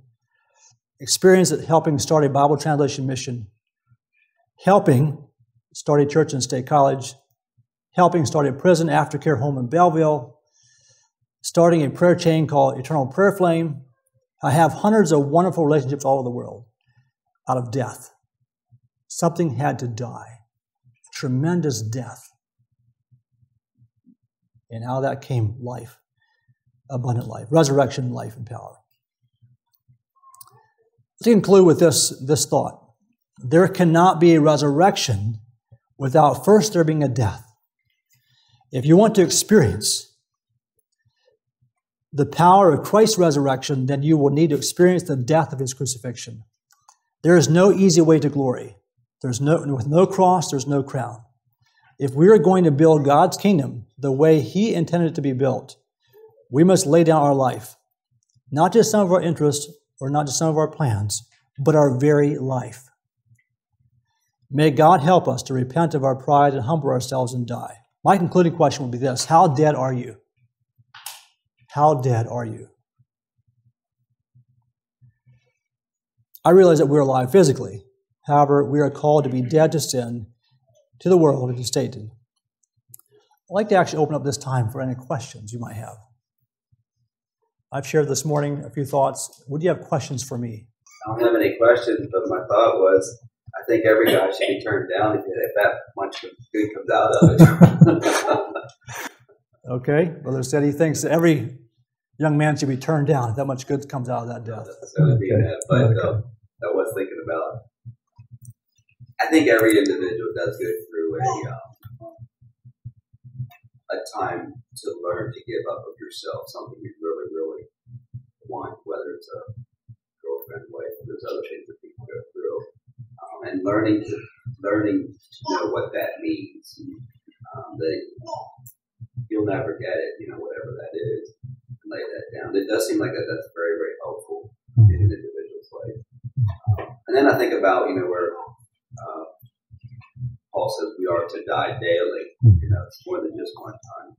experience 0.99 1.51
at 1.51 1.65
helping 1.65 1.97
start 1.97 2.23
a 2.23 2.29
Bible 2.29 2.57
translation 2.57 3.07
mission, 3.07 3.47
helping 4.63 5.27
start 5.73 6.01
a 6.01 6.05
church 6.05 6.33
in 6.33 6.41
State 6.41 6.67
College, 6.67 7.13
helping 7.93 8.25
start 8.25 8.47
a 8.47 8.53
prison 8.53 8.87
aftercare 8.87 9.39
home 9.39 9.57
in 9.57 9.67
Belleville, 9.67 10.39
starting 11.41 11.83
a 11.83 11.89
prayer 11.89 12.15
chain 12.15 12.47
called 12.47 12.79
Eternal 12.79 13.07
Prayer 13.07 13.35
Flame. 13.35 13.81
I 14.43 14.51
have 14.51 14.73
hundreds 14.73 15.11
of 15.11 15.27
wonderful 15.27 15.65
relationships 15.65 16.05
all 16.05 16.19
over 16.19 16.23
the 16.23 16.31
world 16.31 16.65
out 17.47 17.57
of 17.57 17.71
death. 17.71 18.11
Something 19.07 19.55
had 19.55 19.79
to 19.79 19.87
die. 19.87 20.39
Tremendous 21.13 21.81
death. 21.81 22.29
And 24.69 24.85
how 24.85 25.01
that 25.01 25.21
came 25.21 25.55
life, 25.61 25.97
abundant 26.89 27.27
life, 27.27 27.47
resurrection, 27.51 28.11
life, 28.11 28.37
and 28.37 28.45
power. 28.45 28.77
Let's 31.19 31.33
conclude 31.33 31.65
with 31.65 31.79
this, 31.79 32.17
this 32.25 32.45
thought. 32.45 32.79
There 33.37 33.67
cannot 33.67 34.19
be 34.19 34.33
a 34.33 34.41
resurrection 34.41 35.39
without 36.01 36.43
first 36.43 36.73
there 36.73 36.83
being 36.83 37.03
a 37.03 37.07
death. 37.07 37.45
If 38.71 38.85
you 38.87 38.97
want 38.97 39.13
to 39.15 39.21
experience 39.21 40.17
the 42.11 42.25
power 42.25 42.73
of 42.73 42.83
Christ's 42.83 43.19
resurrection, 43.19 43.85
then 43.85 44.01
you 44.01 44.17
will 44.17 44.31
need 44.31 44.49
to 44.49 44.55
experience 44.55 45.03
the 45.03 45.15
death 45.15 45.53
of 45.53 45.59
his 45.59 45.75
crucifixion. 45.75 46.43
There 47.21 47.37
is 47.37 47.47
no 47.47 47.71
easy 47.71 48.01
way 48.01 48.17
to 48.17 48.29
glory. 48.29 48.77
There's 49.21 49.39
no, 49.39 49.61
with 49.75 49.85
no 49.85 50.07
cross, 50.07 50.49
there's 50.49 50.65
no 50.65 50.81
crown. 50.81 51.21
If 51.99 52.15
we 52.15 52.29
are 52.29 52.39
going 52.39 52.63
to 52.63 52.71
build 52.71 53.05
God's 53.05 53.37
kingdom 53.37 53.85
the 53.95 54.11
way 54.11 54.41
He 54.41 54.73
intended 54.73 55.11
it 55.11 55.15
to 55.15 55.21
be 55.21 55.33
built, 55.33 55.75
we 56.49 56.63
must 56.63 56.87
lay 56.87 57.03
down 57.03 57.21
our 57.21 57.35
life. 57.35 57.75
Not 58.49 58.73
just 58.73 58.89
some 58.89 59.05
of 59.05 59.11
our 59.11 59.21
interests 59.21 59.71
or 59.99 60.09
not 60.09 60.25
just 60.25 60.39
some 60.39 60.49
of 60.49 60.57
our 60.57 60.67
plans, 60.67 61.21
but 61.59 61.75
our 61.75 61.95
very 61.95 62.39
life. 62.39 62.90
May 64.51 64.69
God 64.69 65.01
help 65.01 65.27
us 65.27 65.41
to 65.43 65.53
repent 65.53 65.93
of 65.93 66.03
our 66.03 66.15
pride 66.15 66.53
and 66.53 66.63
humble 66.63 66.89
ourselves 66.89 67.33
and 67.33 67.47
die. 67.47 67.77
My 68.03 68.17
concluding 68.17 68.55
question 68.55 68.83
will 68.83 68.91
be 68.91 68.97
this 68.97 69.25
How 69.25 69.47
dead 69.47 69.75
are 69.75 69.93
you? 69.93 70.17
How 71.69 71.95
dead 71.95 72.27
are 72.27 72.45
you? 72.45 72.67
I 76.43 76.49
realize 76.49 76.79
that 76.79 76.87
we're 76.87 76.99
alive 76.99 77.31
physically, 77.31 77.83
However, 78.27 78.63
we 78.63 78.79
are 78.79 78.89
called 78.89 79.23
to 79.23 79.29
be 79.29 79.41
dead 79.41 79.71
to 79.71 79.79
sin, 79.79 80.27
to 80.99 81.09
the 81.09 81.17
world, 81.17 81.49
and 81.49 81.57
to 81.57 81.63
Satan. 81.63 82.11
I'd 83.49 83.53
like 83.53 83.69
to 83.69 83.75
actually 83.75 83.99
open 83.99 84.15
up 84.15 84.23
this 84.23 84.37
time 84.37 84.69
for 84.69 84.81
any 84.81 84.95
questions 84.95 85.51
you 85.51 85.59
might 85.59 85.75
have. 85.75 85.97
I've 87.71 87.87
shared 87.87 88.07
this 88.07 88.25
morning 88.25 88.63
a 88.63 88.69
few 88.69 88.85
thoughts. 88.85 89.43
Would 89.47 89.63
you 89.63 89.69
have 89.69 89.81
questions 89.81 90.23
for 90.23 90.37
me? 90.37 90.67
I 91.07 91.11
don't 91.11 91.25
have 91.25 91.41
any 91.41 91.57
questions, 91.57 92.07
but 92.11 92.21
my 92.27 92.45
thought 92.47 92.77
was 92.77 93.19
I 93.55 93.63
think 93.67 93.85
every 93.85 94.11
guy 94.11 94.29
should 94.31 94.47
be 94.47 94.61
turned 94.61 94.89
down 94.95 95.17
if 95.17 95.25
that 95.55 95.73
much 95.97 96.25
good 96.53 96.69
comes 96.73 96.89
out 96.89 97.11
of 97.21 97.29
it. 97.89 98.61
okay. 99.69 100.05
Brother 100.21 100.43
said 100.43 100.63
he 100.63 100.71
thinks 100.71 101.03
every 101.03 101.57
young 102.17 102.37
man 102.37 102.55
should 102.55 102.69
be 102.69 102.77
turned 102.77 103.07
down 103.07 103.29
if 103.29 103.35
that 103.35 103.45
much 103.45 103.67
good 103.67 103.87
comes 103.89 104.09
out 104.09 104.23
of 104.23 104.29
that 104.29 104.43
death. 104.45 104.65
That's 104.65 104.93
going 104.93 105.11
to 105.11 105.17
be 105.17 105.31
okay. 105.33 105.41
that, 105.41 105.65
but 105.67 105.81
okay. 105.81 105.99
uh, 105.99 106.21
I 106.63 106.73
was 106.73 106.93
thinking 106.95 107.21
about 107.25 107.61
I 109.21 109.27
think 109.29 109.47
every 109.47 109.77
individual 109.77 110.33
does 110.33 110.57
go 110.57 110.69
through 110.89 111.19
a 111.19 111.53
um, 111.53 111.71
a 113.91 113.97
time 114.17 114.53
to 114.55 114.87
learn 115.03 115.31
to 115.33 115.41
give 115.43 115.67
up 115.69 115.83
of 115.83 115.99
yourself, 115.99 116.47
something 116.47 116.79
you 116.81 116.95
really, 117.03 117.27
really 117.29 117.67
want, 118.47 118.79
whether 118.87 119.13
it's 119.13 119.27
a 119.27 119.41
girlfriend, 120.23 120.65
wife, 120.71 120.95
there's 121.05 121.27
other 121.27 121.43
things 121.43 121.67
that 121.67 121.77
people 121.83 122.07
go 122.07 122.19
through, 122.31 122.55
um, 122.55 122.60
and 123.51 123.61
learning 123.63 124.01
to 124.03 124.15
learning 124.63 125.11
to 125.11 125.39
know 125.53 125.69
what 125.71 125.91
that 125.93 126.21
means. 126.21 126.79
Um, 127.51 127.75
that 127.77 127.99
you'll 129.27 129.45
never 129.45 129.75
get 129.75 129.95
it, 129.95 130.19
you 130.19 130.31
know, 130.31 130.39
whatever 130.39 130.71
that 130.71 130.91
is, 130.95 131.35
and 131.43 131.87
lay 131.91 131.99
that 131.99 132.27
down. 132.31 132.55
It 132.55 132.67
does 132.67 132.87
seem 132.87 132.99
like 132.99 133.11
that 133.11 133.27
that's 133.27 133.51
very, 133.51 133.75
very 133.75 133.95
helpful 134.03 134.55
in 134.77 134.99
an 135.03 135.11
individual's 135.11 135.71
life. 135.71 135.99
Um, 136.79 136.95
and 137.07 137.13
then 137.15 137.27
I 137.27 137.35
think 137.35 137.51
about, 137.51 137.89
you 137.91 137.95
know, 137.99 138.07
where 138.07 138.31
uh, 138.35 139.25
Paul 140.53 140.71
says 140.71 140.95
we 140.99 141.07
are 141.07 141.27
to 141.27 141.39
die 141.43 141.79
daily. 141.79 142.39
You 142.43 142.69
know, 142.71 142.83
it's 142.87 143.03
more 143.07 143.19
than 143.19 143.35
just 143.35 143.51
one 143.59 143.75
time. 143.75 144.15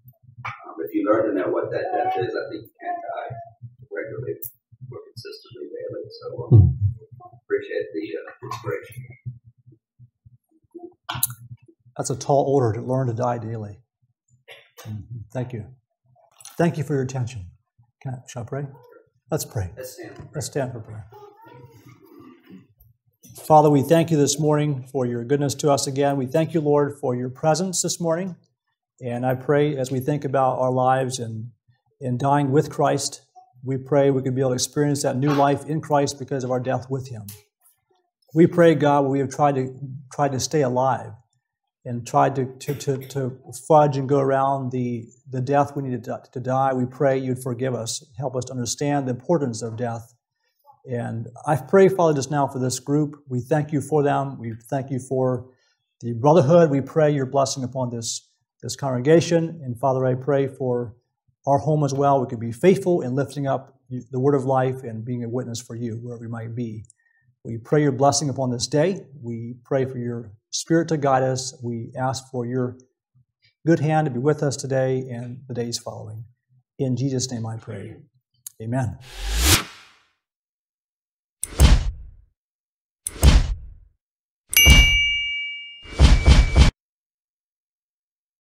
Um, 0.69 0.77
if 0.85 0.93
you 0.93 1.05
learn 1.09 1.29
to 1.29 1.37
know 1.37 1.49
what 1.49 1.73
that 1.73 1.93
death 1.93 2.17
is, 2.21 2.33
I 2.37 2.45
think 2.53 2.69
you 2.69 2.75
can 2.81 2.97
die 3.01 3.33
regularly, 3.89 4.41
more 4.89 5.01
consistently 5.09 5.73
daily. 5.73 6.05
So 6.21 6.27
um, 6.53 6.77
appreciate 7.45 7.89
the 7.97 8.05
uh, 8.17 8.33
inspiration. 8.45 9.02
That's 11.97 12.11
a 12.11 12.17
tall 12.17 12.45
order 12.45 12.79
to 12.79 12.85
learn 12.85 13.07
to 13.09 13.13
die 13.13 13.39
daily. 13.39 13.79
Mm-hmm. 14.81 15.19
Thank 15.33 15.53
you. 15.53 15.67
Thank 16.57 16.79
you 16.79 16.85
for 16.85 16.95
your 16.95 17.03
attention. 17.03 17.47
Can 18.03 18.15
I, 18.15 18.19
shall 18.29 18.43
I 18.43 18.47
pray? 18.47 18.67
Let's 19.31 19.45
pray. 19.45 19.71
Let's 19.77 19.93
stand. 19.93 20.29
Let's 20.35 20.47
stand 20.47 20.73
for 20.73 20.81
prayer. 20.81 21.07
Father, 23.47 23.71
we 23.71 23.83
thank 23.83 24.11
you 24.11 24.17
this 24.17 24.39
morning 24.39 24.87
for 24.93 25.07
your 25.07 25.25
goodness 25.25 25.55
to 25.57 25.71
us 25.71 25.87
again. 25.87 26.17
We 26.17 26.27
thank 26.27 26.55
you, 26.55 26.61
Lord, 26.61 26.99
for 27.01 27.15
your 27.15 27.31
presence 27.31 27.83
this 27.83 28.01
morning. 28.01 28.37
And 29.01 29.25
I 29.25 29.35
pray 29.35 29.77
as 29.77 29.91
we 29.91 30.01
think 30.01 30.25
about 30.25 30.59
our 30.59 30.71
lives 30.71 31.19
and 31.19 31.51
in 32.01 32.19
dying 32.19 32.51
with 32.51 32.71
Christ, 32.71 33.23
we 33.65 33.77
pray 33.77 34.11
we 34.11 34.23
could 34.23 34.35
be 34.35 34.41
able 34.41 34.51
to 34.51 34.55
experience 34.55 35.03
that 35.03 35.17
new 35.17 35.33
life 35.33 35.67
in 35.67 35.81
Christ 35.81 36.19
because 36.19 36.45
of 36.45 36.51
our 36.51 36.61
death 36.61 36.91
with 36.91 37.09
Him. 37.09 37.23
We 38.35 38.47
pray, 38.47 38.75
God, 38.75 39.07
we 39.07 39.21
have 39.21 39.31
tried 39.31 39.55
to 39.55 39.75
tried 40.13 40.33
to 40.33 40.41
stay 40.41 40.63
alive 40.63 41.13
and 41.85 42.07
tried 42.07 42.37
to, 42.37 42.47
to, 42.61 42.75
to, 42.75 42.99
to 43.09 43.39
fudge 43.67 43.97
and 43.97 44.09
go 44.09 44.21
around 44.21 44.71
the, 44.71 45.05
the 45.31 45.41
death 45.41 45.75
we 45.75 45.83
needed 45.83 46.05
to, 46.05 46.23
to 46.33 46.41
die. 46.41 46.73
We 46.73 46.87
pray 46.87 47.19
you'd 47.19 47.43
forgive 47.43 47.75
us, 47.75 48.05
help 48.19 48.37
us 48.37 48.45
to 48.47 48.53
understand 48.53 49.07
the 49.07 49.11
importance 49.13 49.63
of 49.63 49.77
death 49.77 50.15
and 50.85 51.29
I 51.47 51.57
pray, 51.57 51.89
Father, 51.89 52.15
just 52.15 52.31
now 52.31 52.47
for 52.49 52.59
this 52.59 52.81
group. 52.81 53.23
We 53.29 53.41
thank 53.41 53.73
you 53.73 53.81
for 53.81 54.03
them. 54.03 54.39
We 54.39 54.55
thank 54.69 54.91
you 54.91 54.99
for 54.99 55.51
the 56.01 56.13
brotherhood. 56.13 56.71
We 56.71 56.81
pray 56.81 57.13
your 57.13 57.27
blessing 57.27 57.63
upon 57.63 57.91
this, 57.91 58.29
this 58.63 58.75
congregation. 58.75 59.61
And 59.65 59.79
Father, 59.79 60.05
I 60.05 60.15
pray 60.15 60.49
for 60.49 60.97
our 61.47 61.59
home 61.59 61.85
as 61.85 61.95
well. 61.95 62.21
We 62.21 62.27
could 62.27 62.41
be 62.41 62.53
faithful 62.53 63.03
in 63.03 63.15
lifting 63.15 63.47
up 63.47 63.79
the 63.89 64.19
word 64.19 64.35
of 64.35 64.45
life 64.45 64.83
and 64.83 65.05
being 65.05 65.23
a 65.23 65.29
witness 65.29 65.61
for 65.61 65.77
you 65.77 65.99
wherever 66.03 66.23
we 66.23 66.29
might 66.29 66.55
be. 66.55 66.85
We 67.45 67.59
pray 67.59 67.83
your 67.83 67.93
blessing 67.93 68.29
upon 68.29 68.51
this 68.51 68.67
day. 68.67 69.03
We 69.21 69.57
pray 69.65 69.85
for 69.85 69.99
your 69.99 70.33
spirit 70.53 70.89
to 70.89 70.97
guide 70.97 71.25
us. 71.25 71.59
We 71.63 71.91
ask 71.99 72.31
for 72.31 72.47
your 72.47 72.79
good 73.67 73.81
hand 73.81 74.05
to 74.07 74.11
be 74.11 74.19
with 74.19 74.43
us 74.43 74.57
today 74.57 75.09
and 75.11 75.41
the 75.49 75.55
days 75.55 75.79
following. 75.79 76.25
In 76.79 76.97
Jesus' 76.97 77.31
name 77.31 77.47
I 77.47 77.57
pray. 77.57 77.97
Amen. 78.63 78.99